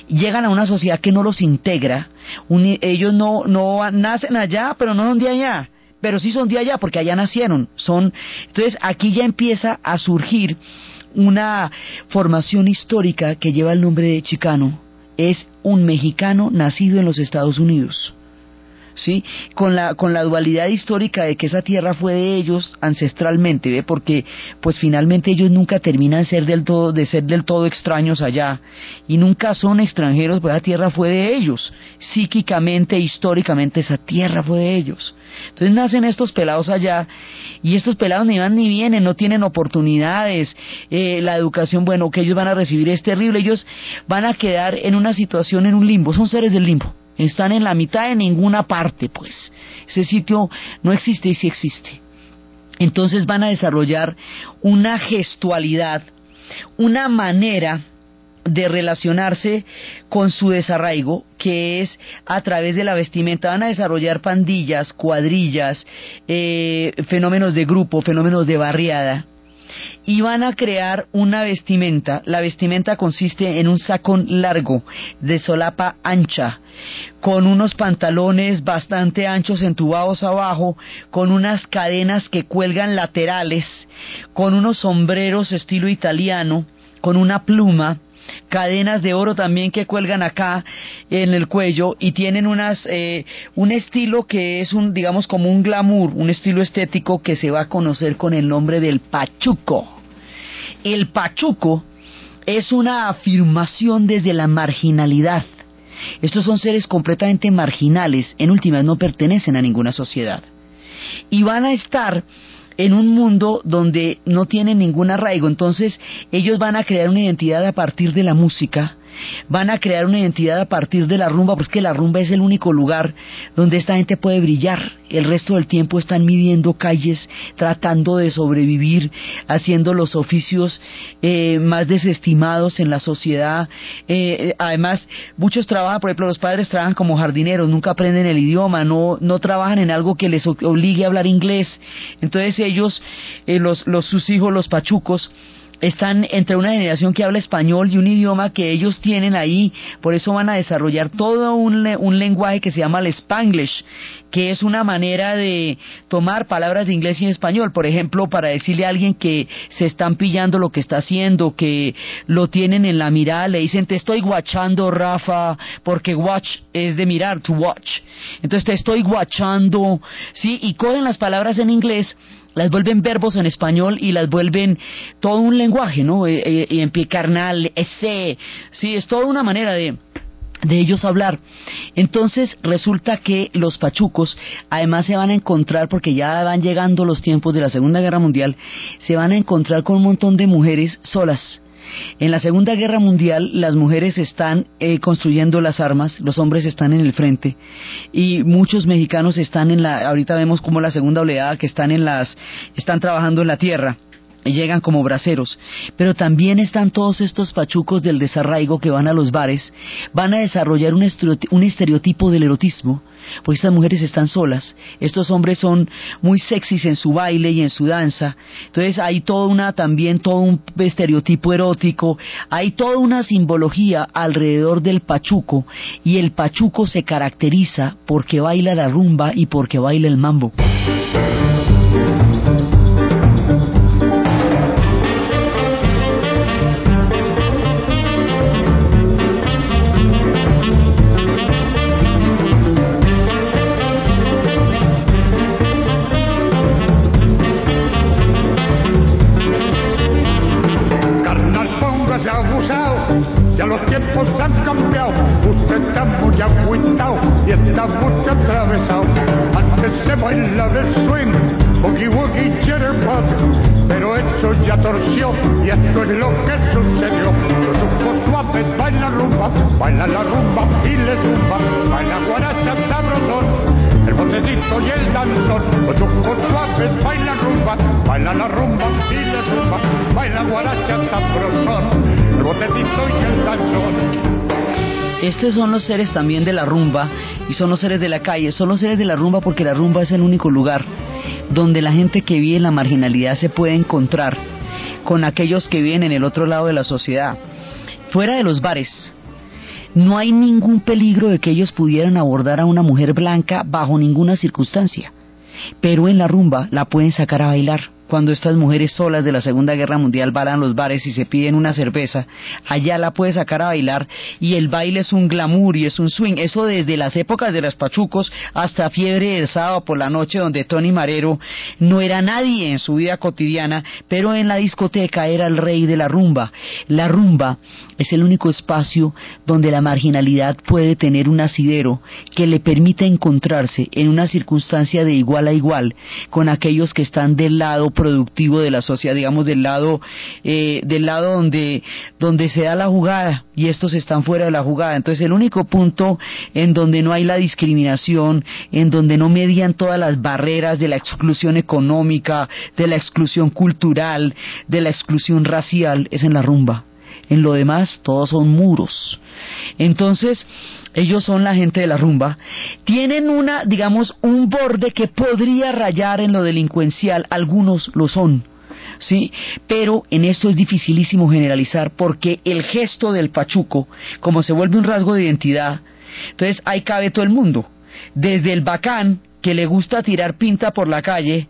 [0.07, 2.07] llegan a una sociedad que no los integra,
[2.49, 5.69] uni- ellos no, no nacen allá, pero no son de allá,
[6.01, 8.13] pero sí son de allá porque allá nacieron, son,
[8.47, 10.57] entonces aquí ya empieza a surgir
[11.17, 11.73] una
[12.11, 14.79] formación histórica que lleva el nombre de chicano,
[15.17, 18.15] es un mexicano nacido en los Estados Unidos.
[18.97, 19.25] ¿Sí?
[19.55, 23.83] Con la, con la dualidad histórica de que esa tierra fue de ellos ancestralmente, ¿ve?
[23.83, 24.25] Porque,
[24.61, 28.61] pues finalmente ellos nunca terminan ser del todo, de ser del todo extraños allá,
[29.07, 34.59] y nunca son extranjeros, pues esa tierra fue de ellos, psíquicamente, históricamente, esa tierra fue
[34.59, 35.15] de ellos.
[35.49, 37.07] Entonces nacen estos pelados allá,
[37.63, 40.57] y estos pelados ni van ni vienen, no tienen oportunidades,
[40.91, 43.67] eh, la educación, bueno, que ellos van a recibir es terrible, ellos
[44.09, 47.65] van a quedar en una situación, en un limbo, son seres del limbo están en
[47.65, 49.53] la mitad de ninguna parte, pues.
[49.89, 50.51] Ese sitio
[50.83, 52.01] no existe y sí existe.
[52.79, 54.17] Entonces van a desarrollar
[54.63, 56.03] una gestualidad,
[56.77, 57.81] una manera
[58.45, 59.65] de relacionarse
[60.09, 63.51] con su desarraigo, que es a través de la vestimenta.
[63.51, 65.85] Van a desarrollar pandillas, cuadrillas,
[66.29, 69.27] eh, fenómenos de grupo, fenómenos de barriada
[70.07, 72.23] y van a crear una vestimenta.
[72.25, 74.85] La vestimenta consiste en un sacón largo
[75.21, 76.61] de solapa ancha,
[77.21, 80.79] con unos pantalones bastante anchos entubados abajo,
[81.11, 83.67] con unas cadenas que cuelgan laterales,
[84.33, 86.65] con unos sombreros estilo italiano,
[87.01, 87.99] con una pluma,
[88.49, 90.65] cadenas de oro también que cuelgan acá
[91.11, 95.63] en el cuello y tienen unas eh, un estilo que es un digamos como un
[95.63, 99.96] glamour, un estilo estético que se va a conocer con el nombre del pachuco.
[100.87, 101.83] El pachuco
[102.47, 105.45] es una afirmación desde la marginalidad.
[106.23, 110.45] Estos son seres completamente marginales, en últimas no pertenecen a ninguna sociedad.
[111.29, 112.23] Y van a estar
[112.77, 115.99] en un mundo donde no tienen ningún arraigo, entonces
[116.31, 118.97] ellos van a crear una identidad a partir de la música,
[119.49, 122.41] van a crear una identidad a partir de la rumba, porque la rumba es el
[122.41, 123.15] único lugar
[123.55, 124.93] donde esta gente puede brillar.
[125.09, 129.11] El resto del tiempo están midiendo calles, tratando de sobrevivir,
[129.47, 130.81] haciendo los oficios
[131.23, 133.69] eh, más desestimados en la sociedad.
[134.09, 138.85] Eh, además, muchos trabajan, por ejemplo, los padres trabajan como jardineros, nunca aprenden el idioma,
[138.85, 141.69] no, no trabajan en algo que les obligue a hablar inglés.
[142.21, 143.01] Entonces ellos,
[143.47, 145.31] eh, los, los, sus hijos, los pachucos,
[145.81, 150.15] están entre una generación que habla español y un idioma que ellos tienen ahí, por
[150.15, 153.85] eso van a desarrollar todo un, un, lenguaje que se llama el Spanglish,
[154.31, 158.87] que es una manera de tomar palabras de inglés y español, por ejemplo, para decirle
[158.87, 161.95] a alguien que se están pillando lo que está haciendo, que
[162.27, 167.07] lo tienen en la mirada, le dicen te estoy guachando Rafa, porque watch es de
[167.07, 167.89] mirar, to watch,
[168.43, 170.01] entonces te estoy guachando,
[170.33, 172.17] sí, y cogen las palabras en inglés
[172.57, 174.79] las vuelven verbos en español y las vuelven
[175.21, 176.27] todo un lenguaje, ¿no?
[176.27, 178.37] Y, y en pie carnal, ese,
[178.73, 179.95] sí, es toda una manera de,
[180.63, 181.39] de ellos hablar.
[181.95, 184.37] Entonces resulta que los pachucos
[184.71, 188.19] además se van a encontrar, porque ya van llegando los tiempos de la Segunda Guerra
[188.19, 188.57] Mundial,
[189.01, 191.61] se van a encontrar con un montón de mujeres solas.
[192.19, 196.93] En la Segunda Guerra Mundial las mujeres están eh, construyendo las armas, los hombres están
[196.93, 197.57] en el frente
[198.13, 202.05] y muchos mexicanos están en la, ahorita vemos como la segunda oleada que están en
[202.05, 202.37] las,
[202.75, 203.99] están trabajando en la tierra
[204.47, 205.59] llegan como braceros,
[205.97, 209.73] pero también están todos estos pachucos del desarraigo que van a los bares,
[210.13, 211.09] van a desarrollar un,
[211.51, 213.03] un estereotipo del erotismo,
[213.43, 215.89] pues estas mujeres están solas, estos hombres son
[216.23, 220.41] muy sexys en su baile y en su danza, entonces hay toda una también todo
[220.41, 222.19] un estereotipo erótico,
[222.51, 225.67] hay toda una simbología alrededor del pachuco
[226.05, 230.53] y el pachuco se caracteriza porque baila la rumba y porque baila el mambo.
[285.37, 287.11] Estos son los seres también de la rumba
[287.47, 288.53] y son los seres de la calle.
[288.53, 290.83] Son los seres de la rumba porque la rumba es el único lugar
[291.51, 294.35] donde la gente que vive en la marginalidad se puede encontrar
[295.05, 297.37] con aquellos que viven en el otro lado de la sociedad.
[298.13, 299.13] Fuera de los bares,
[299.95, 304.37] no hay ningún peligro de que ellos pudieran abordar a una mujer blanca bajo ninguna
[304.37, 305.13] circunstancia.
[305.83, 309.41] Pero en la rumba la pueden sacar a bailar cuando estas mujeres solas de la
[309.41, 312.27] Segunda Guerra Mundial van a los bares y se piden una cerveza,
[312.67, 314.07] allá la puede sacar a bailar
[314.41, 316.35] y el baile es un glamour y es un swing.
[316.39, 320.65] Eso desde las épocas de los pachucos hasta fiebre del sábado por la noche donde
[320.65, 321.39] Tony Marero
[321.79, 325.97] no era nadie en su vida cotidiana, pero en la discoteca era el rey de
[325.97, 326.53] la rumba.
[326.89, 327.59] La rumba
[327.99, 329.15] es el único espacio
[329.47, 332.01] donde la marginalidad puede tener un asidero
[332.35, 335.95] que le permita encontrarse en una circunstancia de igual a igual
[336.31, 340.01] con aquellos que están del lado productivo de la sociedad, digamos del lado
[340.45, 341.83] eh, del lado donde
[342.21, 344.95] donde se da la jugada y estos están fuera de la jugada.
[344.95, 346.21] Entonces el único punto
[346.55, 350.97] en donde no hay la discriminación, en donde no median todas las barreras de la
[350.97, 354.35] exclusión económica, de la exclusión cultural,
[354.69, 356.85] de la exclusión racial es en la rumba.
[357.29, 359.21] En lo demás, todos son muros.
[359.79, 360.47] Entonces,
[360.95, 362.39] ellos son la gente de la rumba,
[362.85, 368.45] tienen una, digamos, un borde que podría rayar en lo delincuencial, algunos lo son.
[368.99, 369.33] ¿sí?
[369.67, 373.89] Pero en esto es dificilísimo generalizar porque el gesto del pachuco,
[374.21, 375.81] como se vuelve un rasgo de identidad,
[376.31, 377.67] entonces ahí cabe todo el mundo,
[378.15, 381.49] desde el bacán que le gusta tirar pinta por la calle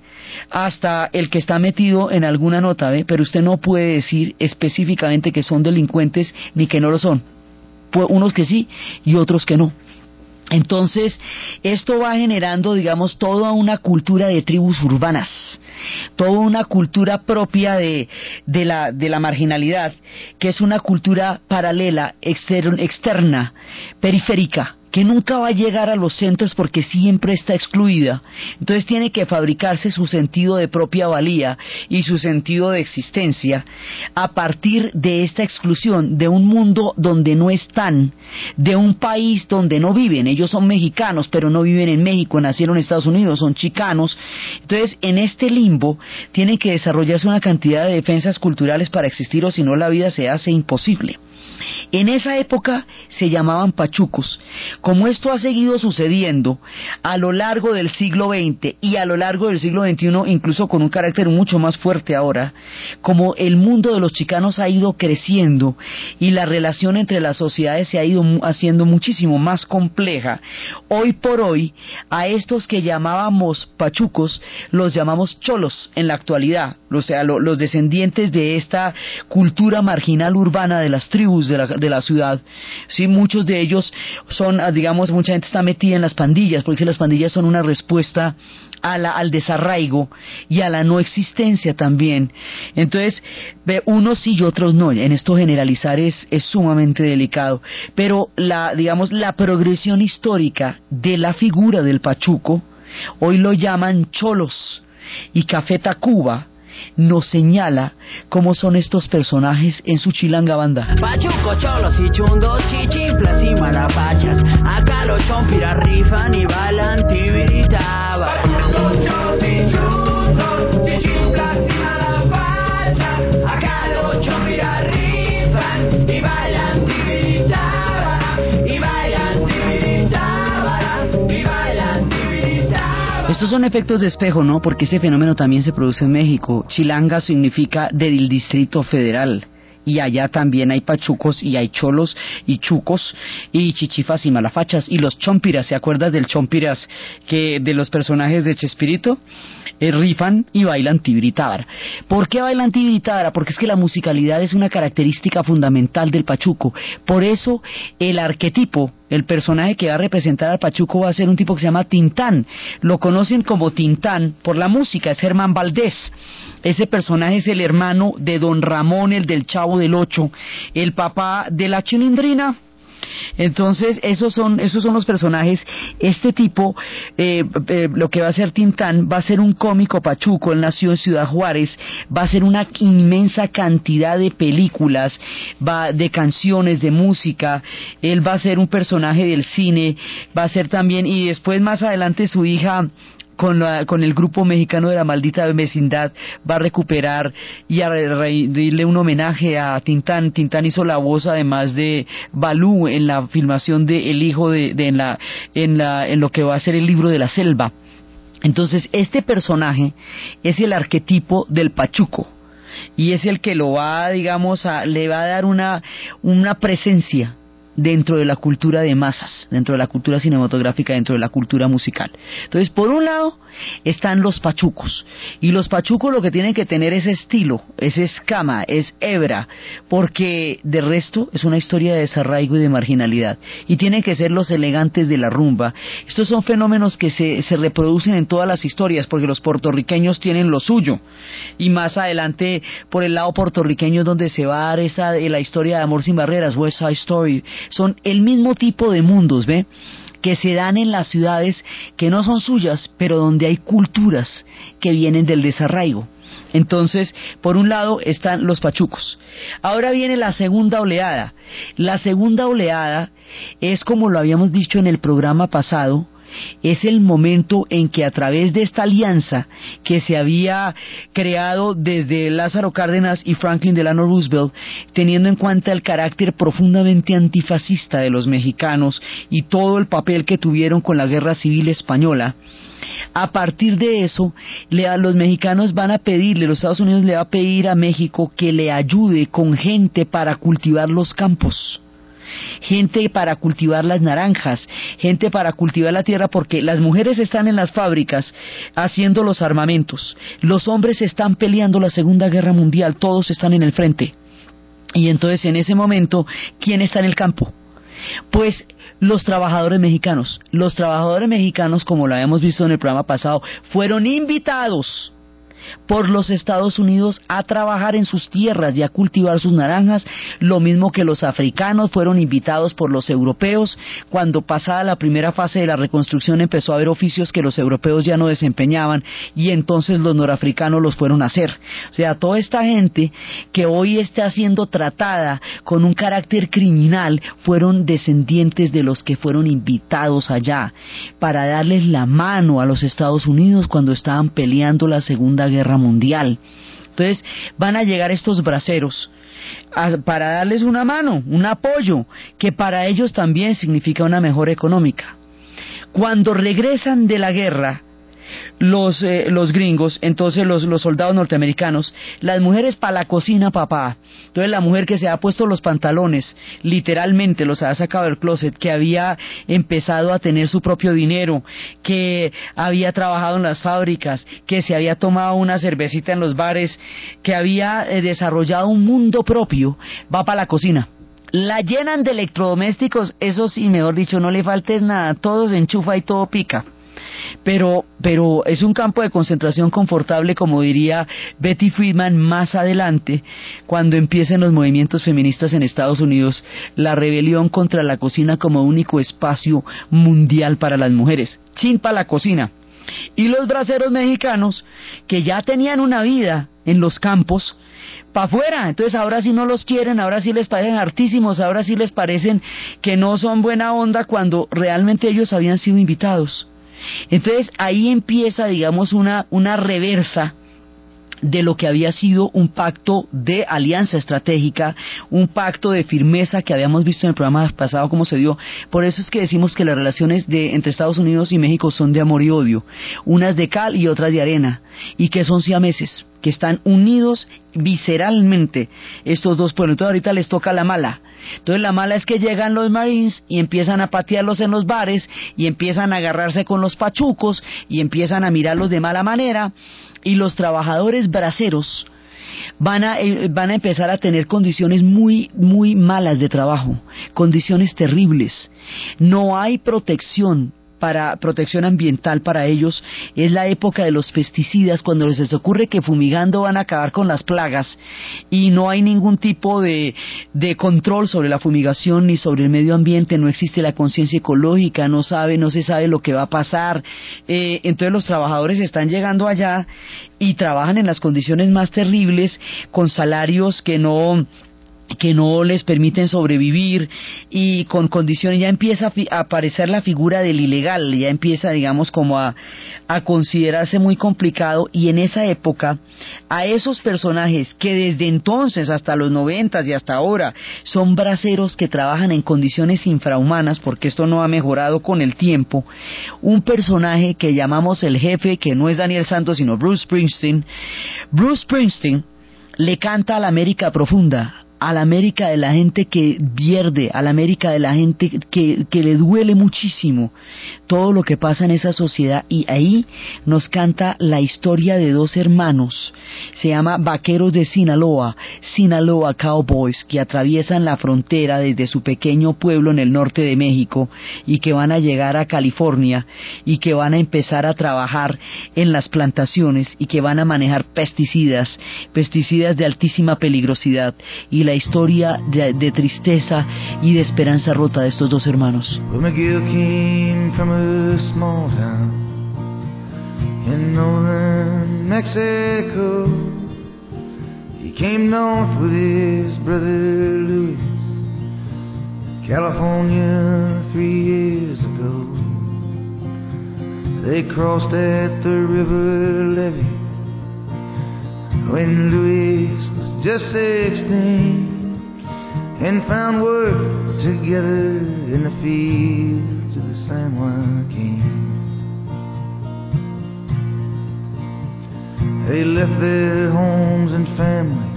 [0.51, 3.05] hasta el que está metido en alguna nota, ¿ve?
[3.07, 7.23] pero usted no puede decir específicamente que son delincuentes ni que no lo son
[8.05, 8.69] unos que sí
[9.05, 9.73] y otros que no.
[10.49, 11.19] Entonces,
[11.65, 15.29] esto va generando, digamos, toda una cultura de tribus urbanas,
[16.15, 18.09] toda una cultura propia de,
[18.47, 19.93] de, la, de la marginalidad,
[20.39, 23.55] que es una cultura paralela, externa,
[23.99, 28.23] periférica, que nunca va a llegar a los centros porque siempre está excluida.
[28.59, 31.59] Entonces tiene que fabricarse su sentido de propia valía
[31.91, 33.67] y su sentido de existencia
[34.15, 38.15] a partir de esta exclusión, de un mundo donde no están,
[38.57, 40.29] de un país donde no viven.
[40.29, 44.17] Ellos son mexicanos, pero no viven en México, nacieron en Estados Unidos, son chicanos.
[44.63, 45.99] Entonces, en este limbo
[46.33, 50.11] tiene que desarrollarse una cantidad de defensas culturales para existir o si no la vida
[50.11, 51.19] se hace imposible.
[51.93, 54.39] En esa época se llamaban pachucos.
[54.81, 56.59] Como esto ha seguido sucediendo
[57.03, 60.83] a lo largo del siglo XX y a lo largo del siglo XXI, incluso con
[60.83, 62.53] un carácter mucho más fuerte ahora,
[63.03, 65.77] como el mundo de los chicanos ha ido creciendo
[66.19, 70.41] y la relación entre las sociedades se ha ido haciendo muchísimo más compleja,
[70.89, 71.73] hoy por hoy
[72.11, 74.41] a estos que llamábamos pachucos
[74.71, 78.95] los llamamos cholos en la actualidad, o sea, los descendientes de esta
[79.29, 82.41] cultura marginal urbana de las tribus de la, de la ciudad.
[82.89, 83.93] Sí, muchos de ellos
[84.29, 87.63] son, ah, digamos, mucha gente está metida en las pandillas, porque las pandillas son una
[87.63, 88.37] respuesta
[88.83, 90.09] al desarraigo
[90.49, 92.31] y a la no existencia también.
[92.75, 93.23] Entonces,
[93.85, 94.93] unos sí y otros no.
[94.93, 97.63] En esto generalizar es, es sumamente delicado.
[97.95, 102.63] Pero la, digamos, la progresión histórica de la figura del Pachuco,
[103.19, 104.83] hoy lo llaman cholos
[105.33, 106.47] y Café Tacuba,
[106.97, 107.93] nos señala
[108.29, 110.95] cómo son estos personajes en su chilanga banda.
[111.01, 114.39] Pachuco, cholos y chundos, chichiflas y malapachas.
[114.65, 118.43] Acá los chompiras rifan y balan tibiritabas.
[118.43, 119.96] Pachuco, cholos y chundos,
[133.37, 134.63] Esos son efectos de espejo, ¿no?
[134.63, 136.65] Porque este fenómeno también se produce en México.
[136.69, 139.45] Chilanga significa del Distrito Federal
[139.85, 143.15] y allá también hay pachucos y hay cholos y chucos
[143.53, 146.89] y chichifas y malafachas y los chompiras, ¿se acuerdas del chompiras
[147.27, 149.19] que de los personajes de Chespirito?
[149.79, 151.67] Eh, rifan y bailan tibiritábara.
[152.09, 153.35] ¿Por qué bailan tibiritábara?
[153.35, 156.73] Porque es que la musicalidad es una característica fundamental del pachuco.
[157.05, 157.63] Por eso
[157.99, 161.55] el arquetipo el personaje que va a representar al Pachuco va a ser un tipo
[161.55, 162.47] que se llama Tintán.
[162.81, 165.95] Lo conocen como Tintán por la música, es Germán Valdés.
[166.63, 170.31] Ese personaje es el hermano de Don Ramón, el del Chavo del Ocho,
[170.75, 172.57] el papá de la Chilindrina,
[173.39, 175.61] entonces, esos son, esos son los personajes.
[175.99, 176.75] Este tipo,
[177.17, 180.53] eh, eh, lo que va a ser Tintán, va a ser un cómico pachuco.
[180.53, 181.77] Él nació en Ciudad Juárez.
[182.15, 185.19] Va a ser una inmensa cantidad de películas,
[185.67, 187.63] va, de canciones, de música.
[188.03, 189.97] Él va a ser un personaje del cine.
[190.37, 192.89] Va a ser también, y después más adelante su hija
[193.37, 196.13] con, con el grupo mexicano de la maldita vecindad
[196.49, 197.33] va a recuperar
[197.69, 200.33] y a rendirle un homenaje a Tintán.
[200.33, 204.97] Tintán hizo la voz además de Balú en la filmación de El hijo de, en,
[204.97, 205.19] la,
[205.55, 207.73] en, la, en lo que va a ser el libro de la selva.
[208.43, 209.93] Entonces, este personaje
[210.43, 212.29] es el arquetipo del Pachuco
[212.97, 215.83] y es el que lo va, digamos, a, le va a dar una,
[216.23, 217.37] una presencia
[217.77, 221.69] dentro de la cultura de masas, dentro de la cultura cinematográfica, dentro de la cultura
[221.69, 222.11] musical.
[222.45, 223.39] Entonces, por un lado,
[223.85, 225.05] están los pachucos.
[225.41, 229.49] Y los pachucos lo que tienen que tener es estilo, es escama, es hebra,
[229.89, 233.39] porque de resto es una historia de desarraigo y de marginalidad.
[233.67, 235.75] Y tienen que ser los elegantes de la rumba.
[236.07, 240.51] Estos son fenómenos que se, se reproducen en todas las historias, porque los puertorriqueños tienen
[240.51, 241.01] lo suyo.
[241.59, 245.79] Y más adelante, por el lado puertorriqueño, donde se va a dar esa, la historia
[245.79, 249.67] de Amor sin Barreras, West Side Story, son el mismo tipo de mundos, ¿ve?
[250.27, 251.65] que se dan en las ciudades
[251.97, 254.45] que no son suyas, pero donde hay culturas
[254.81, 256.09] que vienen del desarraigo.
[256.53, 259.21] Entonces, por un lado están los pachucos.
[259.63, 261.35] Ahora viene la segunda oleada.
[261.77, 263.11] La segunda oleada
[263.61, 266.09] es como lo habíamos dicho en el programa pasado,
[266.63, 269.49] es el momento en que a través de esta alianza
[269.85, 270.75] que se había
[271.13, 274.53] creado desde Lázaro Cárdenas y Franklin Delano Roosevelt,
[274.93, 280.39] teniendo en cuenta el carácter profundamente antifascista de los mexicanos y todo el papel que
[280.39, 282.35] tuvieron con la guerra civil española,
[283.15, 284.35] a partir de eso,
[284.71, 288.53] los mexicanos van a pedirle, los Estados Unidos le va a pedir a México que
[288.53, 291.81] le ayude con gente para cultivar los campos
[292.61, 294.67] gente para cultivar las naranjas,
[294.99, 298.35] gente para cultivar la tierra, porque las mujeres están en las fábricas
[298.75, 303.73] haciendo los armamentos, los hombres están peleando la Segunda Guerra Mundial, todos están en el
[303.73, 304.15] frente.
[304.95, 306.27] Y entonces en ese momento,
[306.59, 307.53] ¿quién está en el campo?
[308.31, 308.67] Pues
[309.01, 310.41] los trabajadores mexicanos.
[310.51, 315.13] Los trabajadores mexicanos, como lo habíamos visto en el programa pasado, fueron invitados
[315.87, 320.05] por los Estados Unidos a trabajar en sus tierras y a cultivar sus naranjas,
[320.41, 323.79] lo mismo que los africanos fueron invitados por los europeos.
[324.11, 328.05] Cuando pasada la primera fase de la reconstrucción empezó a haber oficios que los europeos
[328.05, 329.03] ya no desempeñaban
[329.35, 331.51] y entonces los norafricanos los fueron a hacer.
[331.91, 333.13] O sea, toda esta gente
[333.53, 339.47] que hoy está siendo tratada con un carácter criminal fueron descendientes de los que fueron
[339.47, 340.73] invitados allá
[341.19, 345.77] para darles la mano a los Estados Unidos cuando estaban peleando la Segunda Guerra Guerra
[345.77, 346.39] Mundial.
[346.91, 347.25] Entonces
[347.59, 349.11] van a llegar estos braceros
[350.05, 352.07] para darles una mano, un apoyo,
[352.39, 355.17] que para ellos también significa una mejora económica.
[355.93, 357.83] Cuando regresan de la guerra,
[358.59, 363.97] los, eh, los gringos, entonces los, los soldados norteamericanos, las mujeres para la cocina, papá.
[364.29, 368.57] Entonces la mujer que se ha puesto los pantalones, literalmente los ha sacado del closet,
[368.57, 371.43] que había empezado a tener su propio dinero,
[371.83, 376.79] que había trabajado en las fábricas, que se había tomado una cervecita en los bares,
[377.23, 379.77] que había eh, desarrollado un mundo propio,
[380.15, 380.89] va para la cocina
[381.33, 385.97] la llenan de electrodomésticos, eso sí, mejor dicho, no le faltes nada, todo se enchufa
[385.97, 386.65] y todo pica
[387.47, 391.07] pero, pero es un campo de concentración confortable, como diría
[391.39, 393.23] Betty Friedman más adelante,
[393.67, 396.43] cuando empiecen los movimientos feministas en Estados Unidos,
[396.75, 401.39] la rebelión contra la cocina como único espacio mundial para las mujeres.
[401.55, 402.51] Chimpa la cocina.
[403.15, 404.65] Y los braceros mexicanos,
[405.07, 407.57] que ya tenían una vida en los campos,
[408.13, 408.69] para afuera.
[408.69, 412.43] Entonces ahora sí no los quieren, ahora sí les parecen hartísimos, ahora sí les parecen
[412.81, 416.49] que no son buena onda cuando realmente ellos habían sido invitados.
[417.11, 420.35] Entonces ahí empieza, digamos, una, una reversa
[421.23, 424.75] de lo que había sido un pacto de alianza estratégica,
[425.11, 428.39] un pacto de firmeza que habíamos visto en el programa pasado cómo se dio.
[428.71, 431.93] Por eso es que decimos que las relaciones de, entre Estados Unidos y México son
[431.93, 432.65] de amor y odio,
[433.05, 434.61] unas de cal y otras de arena,
[434.97, 438.69] y que son siameses, que están unidos visceralmente
[439.05, 439.75] estos dos pueblos.
[439.75, 441.01] Entonces ahorita les toca la mala.
[441.39, 445.09] Entonces la mala es que llegan los Marines y empiezan a patearlos en los bares
[445.37, 449.53] y empiezan a agarrarse con los pachucos y empiezan a mirarlos de mala manera
[450.03, 451.87] y los trabajadores braceros
[452.59, 456.77] van a, eh, van a empezar a tener condiciones muy, muy malas de trabajo,
[457.15, 458.51] condiciones terribles.
[458.99, 462.83] No hay protección para protección ambiental para ellos
[463.15, 467.09] es la época de los pesticidas cuando les ocurre que fumigando van a acabar con
[467.09, 467.79] las plagas
[468.31, 469.95] y no hay ningún tipo de,
[470.33, 474.89] de control sobre la fumigación ni sobre el medio ambiente no existe la conciencia ecológica
[474.89, 476.83] no sabe no se sabe lo que va a pasar.
[477.29, 479.67] Eh, entonces los trabajadores están llegando allá
[480.19, 482.39] y trabajan en las condiciones más terribles
[482.71, 484.27] con salarios que no
[484.99, 486.89] que no les permiten sobrevivir
[487.29, 492.19] y con condiciones ya empieza a, aparecer la figura del ilegal, ya empieza digamos como
[492.19, 492.35] a,
[492.89, 495.79] a considerarse muy complicado y en esa época
[496.29, 500.35] a esos personajes que desde entonces hasta los noventas y hasta ahora
[500.65, 505.65] son braceros que trabajan en condiciones infrahumanas porque esto no ha mejorado con el tiempo,
[506.23, 510.45] un personaje que llamamos el jefe que no es Daniel Santos sino Bruce Springsteen,
[511.11, 512.05] Bruce Springsteen
[512.59, 517.03] le canta a la América profunda, a la América de la gente que pierde, a
[517.03, 520.13] la América de la gente que, que, le duele muchísimo
[520.67, 522.25] todo lo que pasa en esa sociedad.
[522.29, 522.87] Y ahí
[523.25, 525.93] nos canta la historia de dos hermanos,
[526.35, 528.17] se llama Vaqueros de Sinaloa,
[528.55, 533.89] Sinaloa Cowboys, que atraviesan la frontera desde su pequeño pueblo en el norte de México
[534.27, 536.07] y que van a llegar a California
[536.45, 538.19] y que van a empezar a trabajar
[538.55, 541.59] en las plantaciones y que van a manejar pesticidas,
[541.93, 543.95] pesticidas de altísima peligrosidad.
[544.31, 546.47] Y la historia de, tristeza
[546.81, 548.81] y de esperanza rota de estos dos hermanos.
[548.93, 552.07] McGill came from a small town
[553.47, 556.07] in northern Mexico.
[557.61, 560.57] He came north with his brother Louis,
[562.27, 565.07] California, three years ago.
[567.05, 569.77] They crossed at the river levee
[571.51, 572.76] when Louis
[573.07, 574.83] just sixteen
[575.63, 577.79] and found work together
[578.11, 581.07] in the fields of the San Joaquin.
[585.29, 587.71] They left their homes and family.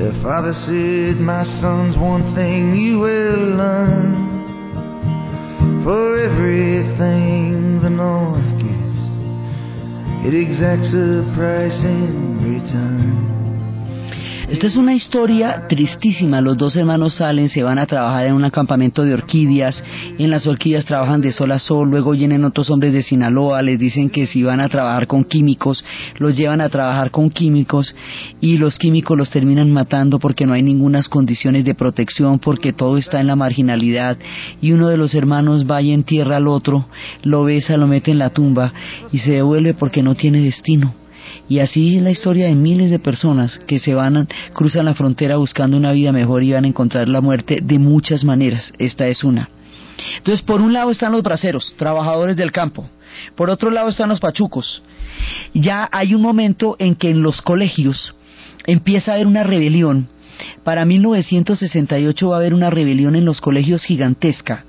[0.00, 4.16] Their father said, My son's one thing you will learn.
[5.84, 9.04] For everything the North gives,
[10.24, 13.41] it exacts a price in return.
[14.52, 16.42] Esta es una historia tristísima.
[16.42, 19.82] Los dos hermanos salen, se van a trabajar en un acampamento de orquídeas.
[20.18, 21.88] En las orquídeas trabajan de sol a sol.
[21.88, 23.62] Luego vienen otros hombres de Sinaloa.
[23.62, 25.82] Les dicen que si van a trabajar con químicos,
[26.18, 27.94] los llevan a trabajar con químicos.
[28.42, 32.98] Y los químicos los terminan matando porque no hay ninguna condiciones de protección, porque todo
[32.98, 34.18] está en la marginalidad.
[34.60, 36.88] Y uno de los hermanos va y entierra al otro,
[37.22, 38.74] lo besa, lo mete en la tumba
[39.12, 41.01] y se devuelve porque no tiene destino.
[41.52, 45.36] Y así es la historia de miles de personas que se van, cruzan la frontera
[45.36, 48.72] buscando una vida mejor y van a encontrar la muerte de muchas maneras.
[48.78, 49.50] Esta es una.
[50.16, 52.88] Entonces, por un lado están los braceros, trabajadores del campo.
[53.36, 54.82] Por otro lado están los pachucos.
[55.52, 58.14] Ya hay un momento en que en los colegios
[58.64, 60.08] empieza a haber una rebelión.
[60.64, 64.64] Para 1968 va a haber una rebelión en los colegios gigantesca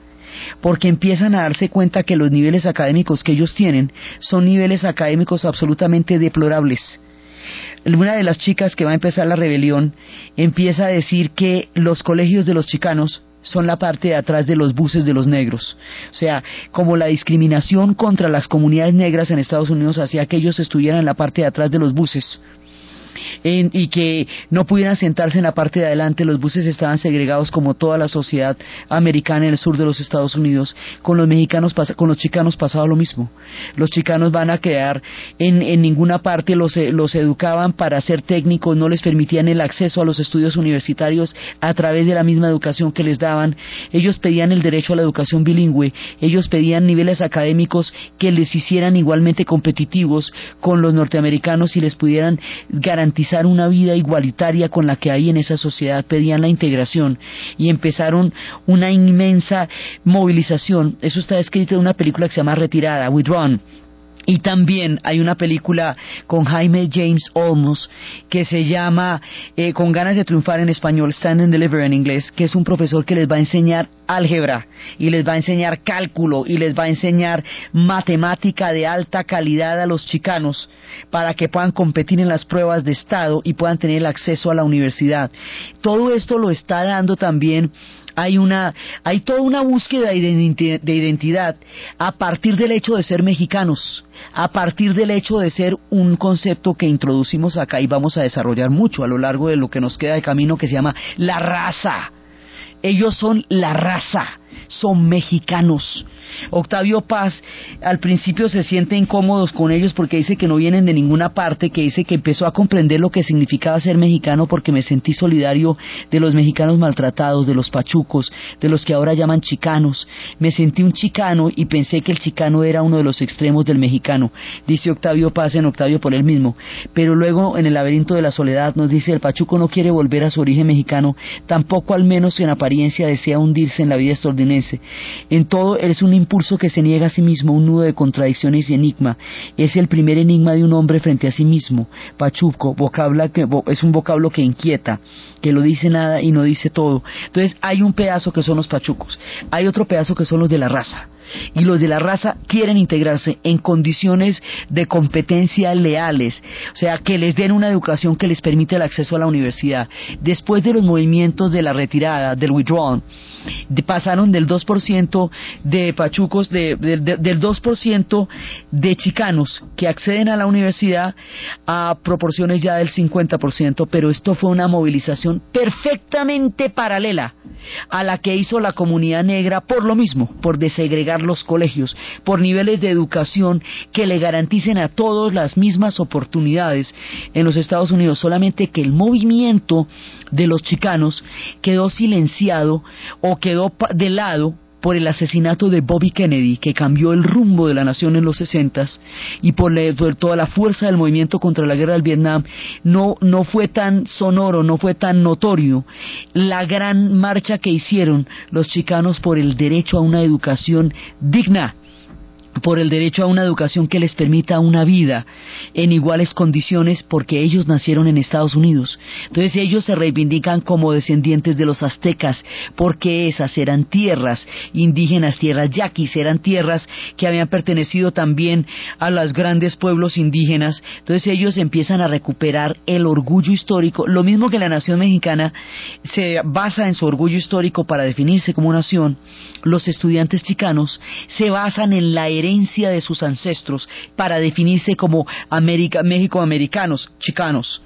[0.61, 5.45] porque empiezan a darse cuenta que los niveles académicos que ellos tienen son niveles académicos
[5.45, 6.99] absolutamente deplorables.
[7.86, 9.93] Una de las chicas que va a empezar la rebelión
[10.38, 14.55] empieza a decir que los colegios de los chicanos son la parte de atrás de
[14.55, 15.77] los buses de los negros.
[16.11, 20.59] O sea, como la discriminación contra las comunidades negras en Estados Unidos hacía que ellos
[20.59, 22.41] estuvieran en la parte de atrás de los buses
[23.43, 27.51] en, y que no pudieran sentarse en la parte de adelante, los buses estaban segregados
[27.51, 28.57] como toda la sociedad
[28.89, 32.88] americana en el sur de los Estados Unidos, con los mexicanos, con los chicanos pasaba
[32.88, 33.30] lo mismo.
[33.76, 35.01] Los chicanos van a quedar
[35.39, 40.01] en, en ninguna parte, los, los educaban para ser técnicos, no les permitían el acceso
[40.01, 43.55] a los estudios universitarios a través de la misma educación que les daban.
[43.91, 48.95] Ellos pedían el derecho a la educación bilingüe, ellos pedían niveles académicos que les hicieran
[48.95, 52.39] igualmente competitivos con los norteamericanos y les pudieran
[53.04, 57.20] garantizar una vida igualitaria con la que hay en esa sociedad, pedían la integración
[57.58, 58.34] y empezaron
[58.66, 59.68] una inmensa
[60.06, 60.95] movilización.
[61.01, 63.60] Eso está escrito en una película que se llama Retirada, Withdrawn
[64.26, 65.95] Y también hay una película
[66.28, 67.89] con Jaime James Olmos
[68.30, 69.21] que se llama
[69.57, 72.63] eh, Con ganas de triunfar en español, Stand and Deliver en inglés, que es un
[72.63, 74.67] profesor que les va a enseñar álgebra
[74.97, 79.82] y les va a enseñar cálculo y les va a enseñar matemática de alta calidad
[79.82, 80.69] a los chicanos
[81.09, 84.55] para que puedan competir en las pruebas de Estado y puedan tener el acceso a
[84.55, 85.32] la universidad.
[85.82, 87.71] Todo esto lo está dando también
[88.16, 91.55] hay una hay toda una búsqueda de identidad
[91.97, 94.03] a partir del hecho de ser mexicanos,
[94.34, 98.70] a partir del hecho de ser un concepto que introducimos acá y vamos a desarrollar
[98.70, 101.39] mucho a lo largo de lo que nos queda de camino que se llama la
[101.39, 102.11] raza.
[102.82, 106.06] Ellos son la raza son mexicanos.
[106.49, 107.41] Octavio Paz
[107.82, 111.70] al principio se siente incómodos con ellos porque dice que no vienen de ninguna parte,
[111.70, 115.78] que dice que empezó a comprender lo que significaba ser mexicano porque me sentí solidario
[116.12, 120.08] de los mexicanos maltratados, de los pachucos, de los que ahora llaman chicanos.
[120.39, 123.78] Me sentí un chicano y pensé que el chicano era uno de los extremos del
[123.78, 124.32] mexicano,
[124.68, 126.56] dice Octavio Paz en Octavio por él mismo.
[126.93, 130.24] Pero luego en el laberinto de la soledad nos dice el pachuco no quiere volver
[130.24, 134.43] a su origen mexicano, tampoco al menos en apariencia desea hundirse en la vida extraordinaria
[134.52, 138.70] en todo es un impulso que se niega a sí mismo, un nudo de contradicciones
[138.70, 139.18] y enigma.
[139.58, 141.88] Es el primer enigma de un hombre frente a sí mismo.
[142.18, 145.00] Pachuco, vocabla que, es un vocablo que inquieta,
[145.41, 147.04] que lo dice nada y no dice todo.
[147.26, 149.20] Entonces hay un pedazo que son los pachucos,
[149.52, 151.08] hay otro pedazo que son los de la raza
[151.54, 156.41] y los de la raza quieren integrarse en condiciones de competencia leales,
[156.74, 159.89] o sea, que les den una educación que les permite el acceso a la universidad.
[160.22, 163.02] Después de los movimientos de la retirada, del withdrawal,
[163.86, 165.30] pasaron del 2%
[165.64, 168.28] de pachucos, de, del 2%
[168.72, 171.16] de chicanos que acceden a la universidad
[171.66, 177.34] a proporciones ya del 50%, pero esto fue una movilización perfectamente paralela
[177.89, 182.39] a la que hizo la comunidad negra por lo mismo, por desegregar los colegios, por
[182.39, 186.94] niveles de educación que le garanticen a todos las mismas oportunidades
[187.34, 189.88] en los Estados Unidos, solamente que el movimiento
[190.32, 191.24] de los chicanos
[191.62, 192.84] quedó silenciado
[193.22, 197.73] o quedó de lado por el asesinato de Bobby Kennedy, que cambió el rumbo de
[197.73, 198.86] la nación en los 60
[199.41, 199.73] y por,
[200.17, 202.43] toda la fuerza del movimiento contra la guerra del Vietnam,
[202.84, 205.86] no, no fue tan sonoro, no fue tan notorio
[206.34, 211.75] la gran marcha que hicieron los chicanos por el derecho a una educación digna
[212.62, 215.26] por el derecho a una educación que les permita una vida
[215.74, 218.99] en iguales condiciones porque ellos nacieron en Estados Unidos.
[219.28, 222.43] Entonces ellos se reivindican como descendientes de los aztecas
[222.76, 226.88] porque esas eran tierras indígenas, tierras yaquis, eran tierras
[227.18, 228.66] que habían pertenecido también
[228.99, 230.84] a los grandes pueblos indígenas.
[230.99, 235.54] Entonces ellos empiezan a recuperar el orgullo histórico, lo mismo que la nación mexicana
[236.04, 239.18] se basa en su orgullo histórico para definirse como nación,
[239.64, 242.43] los estudiantes chicanos se basan en la herencia
[242.89, 247.82] de sus ancestros para definirse como América, México americanos, chicanos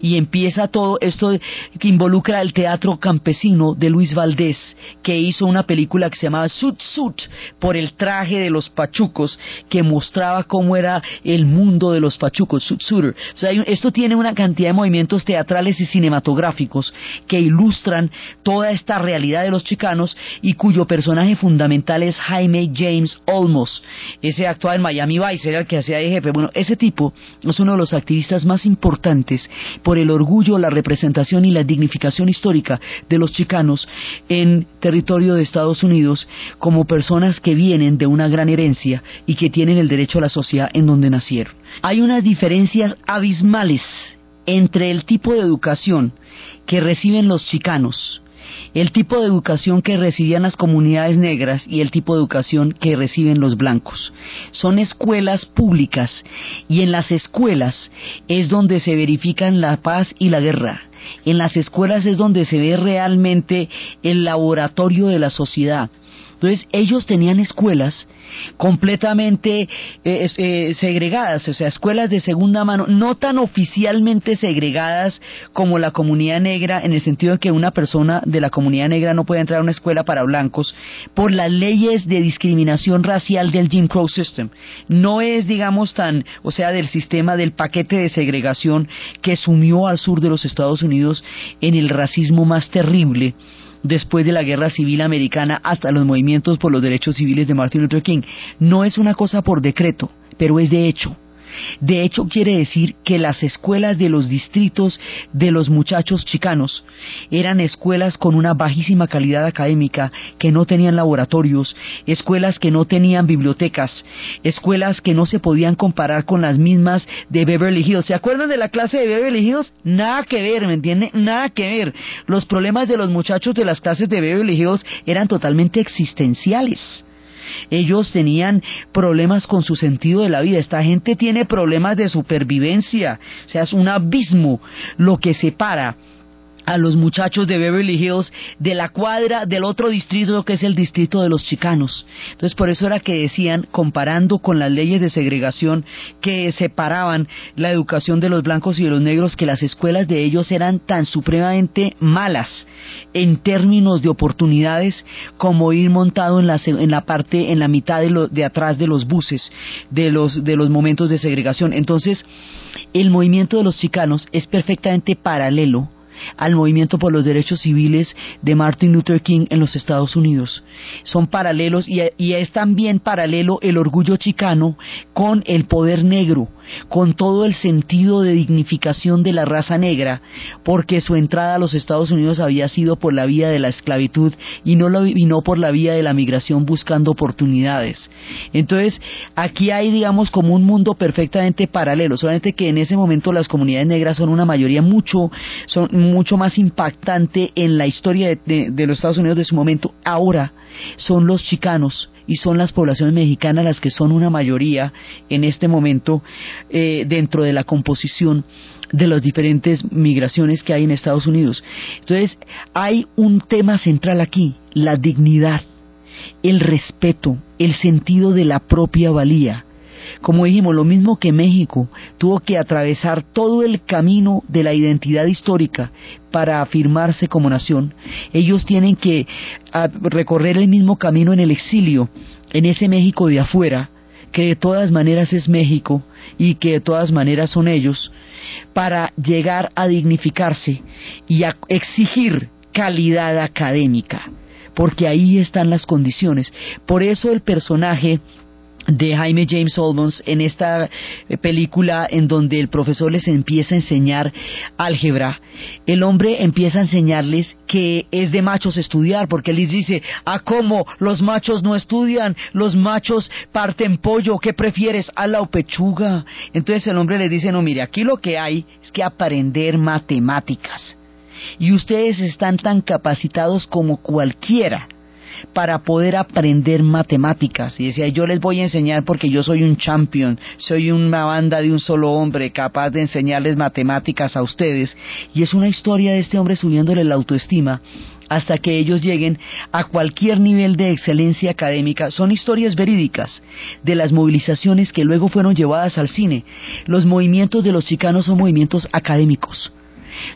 [0.00, 1.30] y empieza todo esto
[1.78, 6.48] que involucra el teatro campesino de Luis Valdés, que hizo una película que se llamaba
[6.48, 7.22] Sut Sut,
[7.58, 9.38] por el traje de los pachucos,
[9.68, 13.14] que mostraba cómo era el mundo de los pachucos, Sut Sutter.
[13.66, 16.92] esto tiene una cantidad de movimientos teatrales y cinematográficos
[17.26, 18.10] que ilustran
[18.42, 23.82] toda esta realidad de los chicanos y cuyo personaje fundamental es Jaime James Olmos.
[24.22, 26.30] Ese actuaba en Miami Vice, era el que hacía de jefe.
[26.30, 27.12] Bueno, ese tipo
[27.42, 29.48] es uno de los activistas más importantes
[29.82, 33.88] por el orgullo, la representación y la dignificación histórica de los chicanos
[34.28, 36.28] en territorio de Estados Unidos
[36.58, 40.28] como personas que vienen de una gran herencia y que tienen el derecho a la
[40.28, 41.54] sociedad en donde nacieron.
[41.82, 43.82] Hay unas diferencias abismales
[44.46, 46.12] entre el tipo de educación
[46.66, 48.22] que reciben los chicanos
[48.74, 52.96] el tipo de educación que recibían las comunidades negras y el tipo de educación que
[52.96, 54.12] reciben los blancos.
[54.50, 56.24] Son escuelas públicas
[56.68, 57.90] y en las escuelas
[58.28, 60.82] es donde se verifican la paz y la guerra.
[61.24, 63.68] En las escuelas es donde se ve realmente
[64.02, 65.90] el laboratorio de la sociedad.
[66.38, 68.06] Entonces ellos tenían escuelas
[68.56, 69.68] completamente
[70.04, 75.20] eh, eh, segregadas, o sea, escuelas de segunda mano, no tan oficialmente segregadas
[75.52, 79.14] como la comunidad negra, en el sentido de que una persona de la comunidad negra
[79.14, 80.76] no puede entrar a una escuela para blancos
[81.14, 84.50] por las leyes de discriminación racial del Jim Crow System.
[84.86, 88.86] No es, digamos, tan, o sea, del sistema del paquete de segregación
[89.22, 91.24] que sumió al sur de los Estados Unidos
[91.60, 93.34] en el racismo más terrible
[93.82, 97.82] después de la guerra civil americana hasta los movimientos por los derechos civiles de Martin
[97.82, 98.22] Luther King.
[98.58, 101.16] No es una cosa por decreto, pero es de hecho.
[101.80, 105.00] De hecho, quiere decir que las escuelas de los distritos
[105.32, 106.84] de los muchachos chicanos
[107.30, 111.76] eran escuelas con una bajísima calidad académica, que no tenían laboratorios,
[112.06, 114.04] escuelas que no tenían bibliotecas,
[114.42, 118.06] escuelas que no se podían comparar con las mismas de Beverly Hills.
[118.06, 119.72] ¿Se acuerdan de la clase de Beverly Hills?
[119.84, 121.10] Nada que ver, ¿me entiende?
[121.12, 121.94] Nada que ver.
[122.26, 127.04] Los problemas de los muchachos de las clases de Beverly Hills eran totalmente existenciales.
[127.70, 130.58] Ellos tenían problemas con su sentido de la vida.
[130.58, 133.20] Esta gente tiene problemas de supervivencia.
[133.46, 134.60] O sea, es un abismo
[134.96, 135.96] lo que separa
[136.68, 140.74] a los muchachos de Beverly Hills de la cuadra del otro distrito que es el
[140.74, 142.04] distrito de los chicanos.
[142.32, 145.86] Entonces por eso era que decían, comparando con las leyes de segregación
[146.20, 150.22] que separaban la educación de los blancos y de los negros, que las escuelas de
[150.22, 152.66] ellos eran tan supremamente malas
[153.14, 155.06] en términos de oportunidades
[155.38, 158.86] como ir montado en la, en la parte, en la mitad de, de atrás de
[158.86, 159.50] los buses,
[159.90, 161.72] de los, de los momentos de segregación.
[161.72, 162.22] Entonces,
[162.92, 165.88] el movimiento de los chicanos es perfectamente paralelo
[166.36, 170.62] al movimiento por los derechos civiles de Martin Luther King en los Estados Unidos.
[171.04, 174.76] Son paralelos y, es también paralelo el orgullo chicano
[175.12, 176.48] con el poder negro,
[176.88, 180.22] con todo el sentido de dignificación de la raza negra,
[180.64, 184.32] porque su entrada a los Estados Unidos había sido por la vía de la esclavitud
[184.64, 188.10] y no, lo, y por la vía de la migración buscando oportunidades.
[188.52, 189.00] Entonces,
[189.34, 193.86] aquí hay, digamos, como un mundo perfectamente paralelo, solamente que en ese momento las comunidades
[193.86, 195.30] negras son una mayoría mucho,
[195.66, 199.94] son mucho más impactante en la historia de, los Estados Unidos de su momento.
[200.04, 200.52] Ahora
[200.96, 204.92] son los chicanos y son las poblaciones mexicanas las que son una mayoría
[205.28, 206.22] en este momento
[206.70, 208.44] eh, dentro de la composición
[208.92, 211.64] de las diferentes migraciones que hay en Estados Unidos.
[212.00, 212.38] Entonces,
[212.74, 215.62] hay un tema central aquí, la dignidad,
[216.42, 219.64] el respeto, el sentido de la propia valía.
[220.20, 221.88] Como dijimos, lo mismo que México
[222.18, 225.90] tuvo que atravesar todo el camino de la identidad histórica
[226.30, 227.94] para afirmarse como nación,
[228.32, 229.26] ellos tienen que
[229.72, 232.08] ah, recorrer el mismo camino en el exilio,
[232.52, 233.90] en ese México de afuera,
[234.32, 236.02] que de todas maneras es México
[236.36, 238.12] y que de todas maneras son ellos,
[238.72, 240.82] para llegar a dignificarse
[241.26, 244.30] y a exigir calidad académica,
[244.74, 246.52] porque ahí están las condiciones.
[246.86, 248.20] Por eso el personaje
[248.88, 250.88] de Jaime James Olmos en esta
[251.28, 254.32] eh, película en donde el profesor les empieza a enseñar
[254.78, 255.40] álgebra,
[255.86, 260.86] el hombre empieza a enseñarles que es de machos estudiar, porque les dice, ah, ¿cómo?
[260.98, 265.12] Los machos no estudian, los machos parten pollo, ¿qué prefieres?
[265.14, 266.24] A la pechuga.
[266.54, 270.96] Entonces el hombre le dice, no, mire, aquí lo que hay es que aprender matemáticas.
[271.58, 274.88] Y ustedes están tan capacitados como cualquiera
[275.52, 277.78] para poder aprender matemáticas.
[277.80, 281.60] Y decía, yo les voy a enseñar porque yo soy un champion, soy una banda
[281.60, 284.96] de un solo hombre capaz de enseñarles matemáticas a ustedes.
[285.34, 287.80] Y es una historia de este hombre subiéndole la autoestima
[288.28, 289.38] hasta que ellos lleguen
[289.72, 292.10] a cualquier nivel de excelencia académica.
[292.10, 293.42] Son historias verídicas
[293.82, 296.44] de las movilizaciones que luego fueron llevadas al cine.
[296.86, 299.72] Los movimientos de los chicanos son movimientos académicos.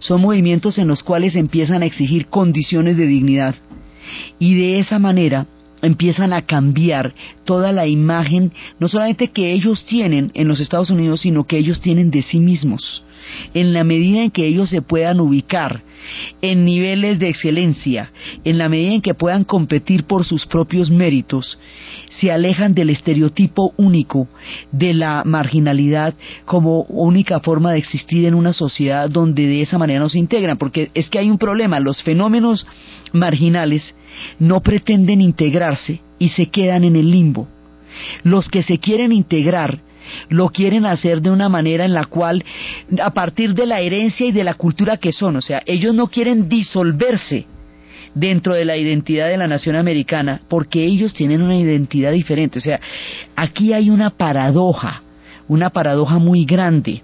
[0.01, 3.55] Son movimientos en los cuales empiezan a exigir condiciones de dignidad
[4.39, 5.47] y de esa manera
[5.83, 7.13] empiezan a cambiar
[7.45, 11.81] toda la imagen, no solamente que ellos tienen en los Estados Unidos, sino que ellos
[11.81, 13.05] tienen de sí mismos.
[13.55, 15.83] En la medida en que ellos se puedan ubicar
[16.41, 18.11] en niveles de excelencia,
[18.45, 21.59] en la medida en que puedan competir por sus propios méritos,
[22.11, 24.29] se alejan del estereotipo único
[24.73, 30.01] de la marginalidad como única forma de existir en una sociedad donde de esa manera
[30.01, 32.67] no se integran, porque es que hay un problema, los fenómenos
[33.13, 33.95] marginales
[34.39, 37.49] no pretenden integrarse y se quedan en el limbo.
[38.23, 39.81] Los que se quieren integrar
[40.29, 42.45] lo quieren hacer de una manera en la cual,
[43.01, 46.09] a partir de la herencia y de la cultura que son, o sea, ellos no
[46.09, 47.47] quieren disolverse
[48.15, 52.59] dentro de la identidad de la nación americana porque ellos tienen una identidad diferente.
[52.59, 52.81] O sea,
[53.37, 55.03] aquí hay una paradoja,
[55.49, 57.03] una paradoja muy grande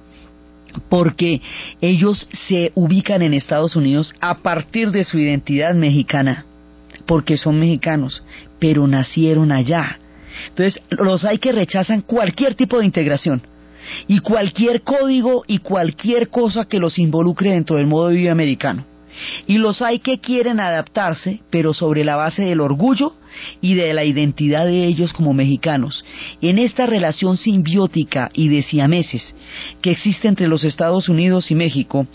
[0.89, 1.41] porque
[1.81, 6.45] ellos se ubican en Estados Unidos a partir de su identidad mexicana,
[7.09, 8.23] porque son mexicanos,
[8.59, 9.99] pero nacieron allá.
[10.51, 13.41] Entonces, los hay que rechazan cualquier tipo de integración
[14.07, 18.85] y cualquier código y cualquier cosa que los involucre dentro del modo de vida americano.
[19.47, 23.15] Y los hay que quieren adaptarse, pero sobre la base del orgullo
[23.61, 26.05] y de la identidad de ellos como mexicanos.
[26.41, 29.35] En esta relación simbiótica y de siameses
[29.81, 32.07] que existe entre los Estados Unidos y México,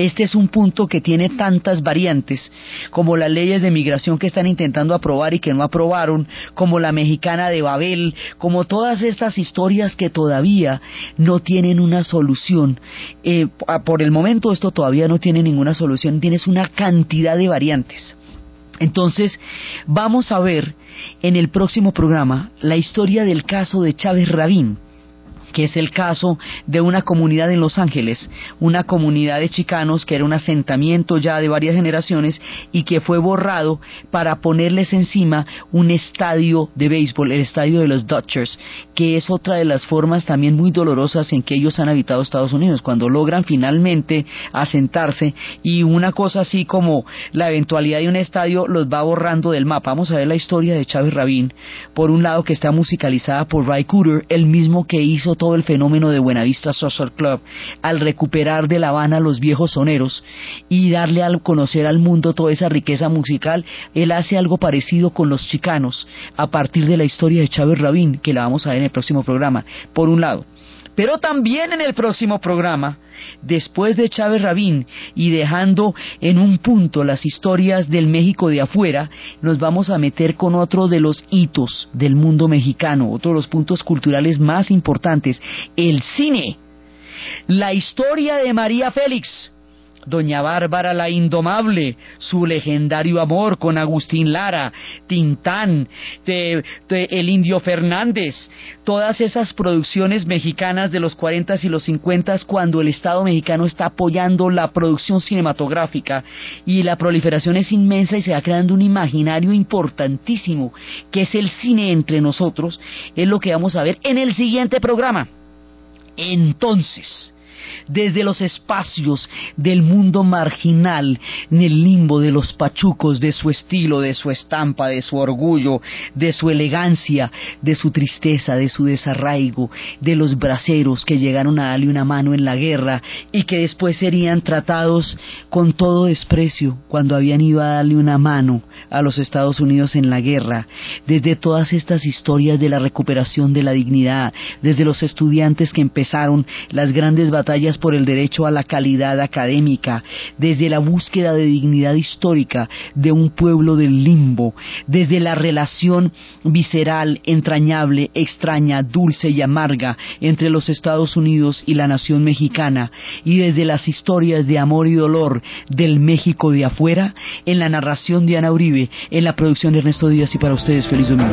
[0.00, 2.50] este es un punto que tiene tantas variantes,
[2.90, 6.92] como las leyes de migración que están intentando aprobar y que no aprobaron, como la
[6.92, 10.80] mexicana de Babel, como todas estas historias que todavía
[11.16, 12.80] no tienen una solución.
[13.22, 13.48] Eh,
[13.84, 18.16] por el momento esto todavía no tiene ninguna solución, tienes una cantidad de variantes.
[18.78, 19.38] Entonces,
[19.86, 20.74] vamos a ver
[21.20, 24.78] en el próximo programa la historia del caso de Chávez Rabín
[25.52, 28.30] que es el caso de una comunidad en Los Ángeles,
[28.60, 32.40] una comunidad de chicanos que era un asentamiento ya de varias generaciones
[32.72, 33.80] y que fue borrado
[34.10, 38.58] para ponerles encima un estadio de béisbol, el estadio de los Dodgers,
[38.94, 42.52] que es otra de las formas también muy dolorosas en que ellos han habitado Estados
[42.52, 48.66] Unidos, cuando logran finalmente asentarse y una cosa así como la eventualidad de un estadio
[48.66, 49.90] los va borrando del mapa.
[49.90, 51.52] Vamos a ver la historia de Chávez Rabín,
[51.94, 55.62] por un lado que está musicalizada por Ray Cooder, el mismo que hizo todo el
[55.62, 57.40] fenómeno de Buenavista Social Club
[57.80, 60.22] al recuperar de La Habana los viejos soneros
[60.68, 63.64] y darle a conocer al mundo toda esa riqueza musical,
[63.94, 68.18] él hace algo parecido con los chicanos a partir de la historia de Chávez Rabín,
[68.18, 69.64] que la vamos a ver en el próximo programa,
[69.94, 70.44] por un lado.
[70.94, 72.98] Pero también en el próximo programa,
[73.42, 79.10] después de Chávez Rabín y dejando en un punto las historias del México de afuera,
[79.42, 83.46] nos vamos a meter con otro de los hitos del mundo mexicano, otro de los
[83.46, 85.40] puntos culturales más importantes,
[85.76, 86.58] el cine.
[87.46, 89.52] La historia de María Félix,
[90.06, 94.72] Doña Bárbara la Indomable, su legendario amor con Agustín Lara,
[95.06, 95.88] Tintán,
[96.26, 98.34] El Indio Fernández,
[98.84, 103.86] todas esas producciones mexicanas de los 40 y los 50 cuando el Estado mexicano está
[103.86, 106.22] apoyando la producción cinematográfica
[106.64, 110.72] y la proliferación es inmensa y se va creando un imaginario importantísimo
[111.10, 112.80] que es el cine entre nosotros,
[113.16, 115.28] es lo que vamos a ver en el siguiente programa.
[116.16, 117.32] Entonces,
[117.88, 121.18] desde los espacios del mundo marginal,
[121.50, 125.80] en el limbo de los pachucos, de su estilo, de su estampa, de su orgullo,
[126.14, 127.30] de su elegancia,
[127.62, 132.34] de su tristeza, de su desarraigo, de los braceros que llegaron a darle una mano
[132.34, 133.02] en la guerra
[133.32, 135.16] y que después serían tratados
[135.48, 140.10] con todo desprecio cuando habían ido a darle una mano a los Estados Unidos en
[140.10, 140.66] la guerra,
[141.06, 144.32] desde todas estas historias de la recuperación de la dignidad,
[144.62, 150.04] desde los estudiantes que empezaron las grandes batallas por el derecho a la calidad académica,
[150.38, 154.54] desde la búsqueda de dignidad histórica de un pueblo del limbo,
[154.86, 156.12] desde la relación
[156.44, 162.92] visceral, entrañable, extraña, dulce y amarga entre los Estados Unidos y la nación mexicana,
[163.24, 168.26] y desde las historias de amor y dolor del México de afuera, en la narración
[168.26, 171.28] de Ana Uribe, en la producción de Ernesto Díaz y para ustedes feliz domingo.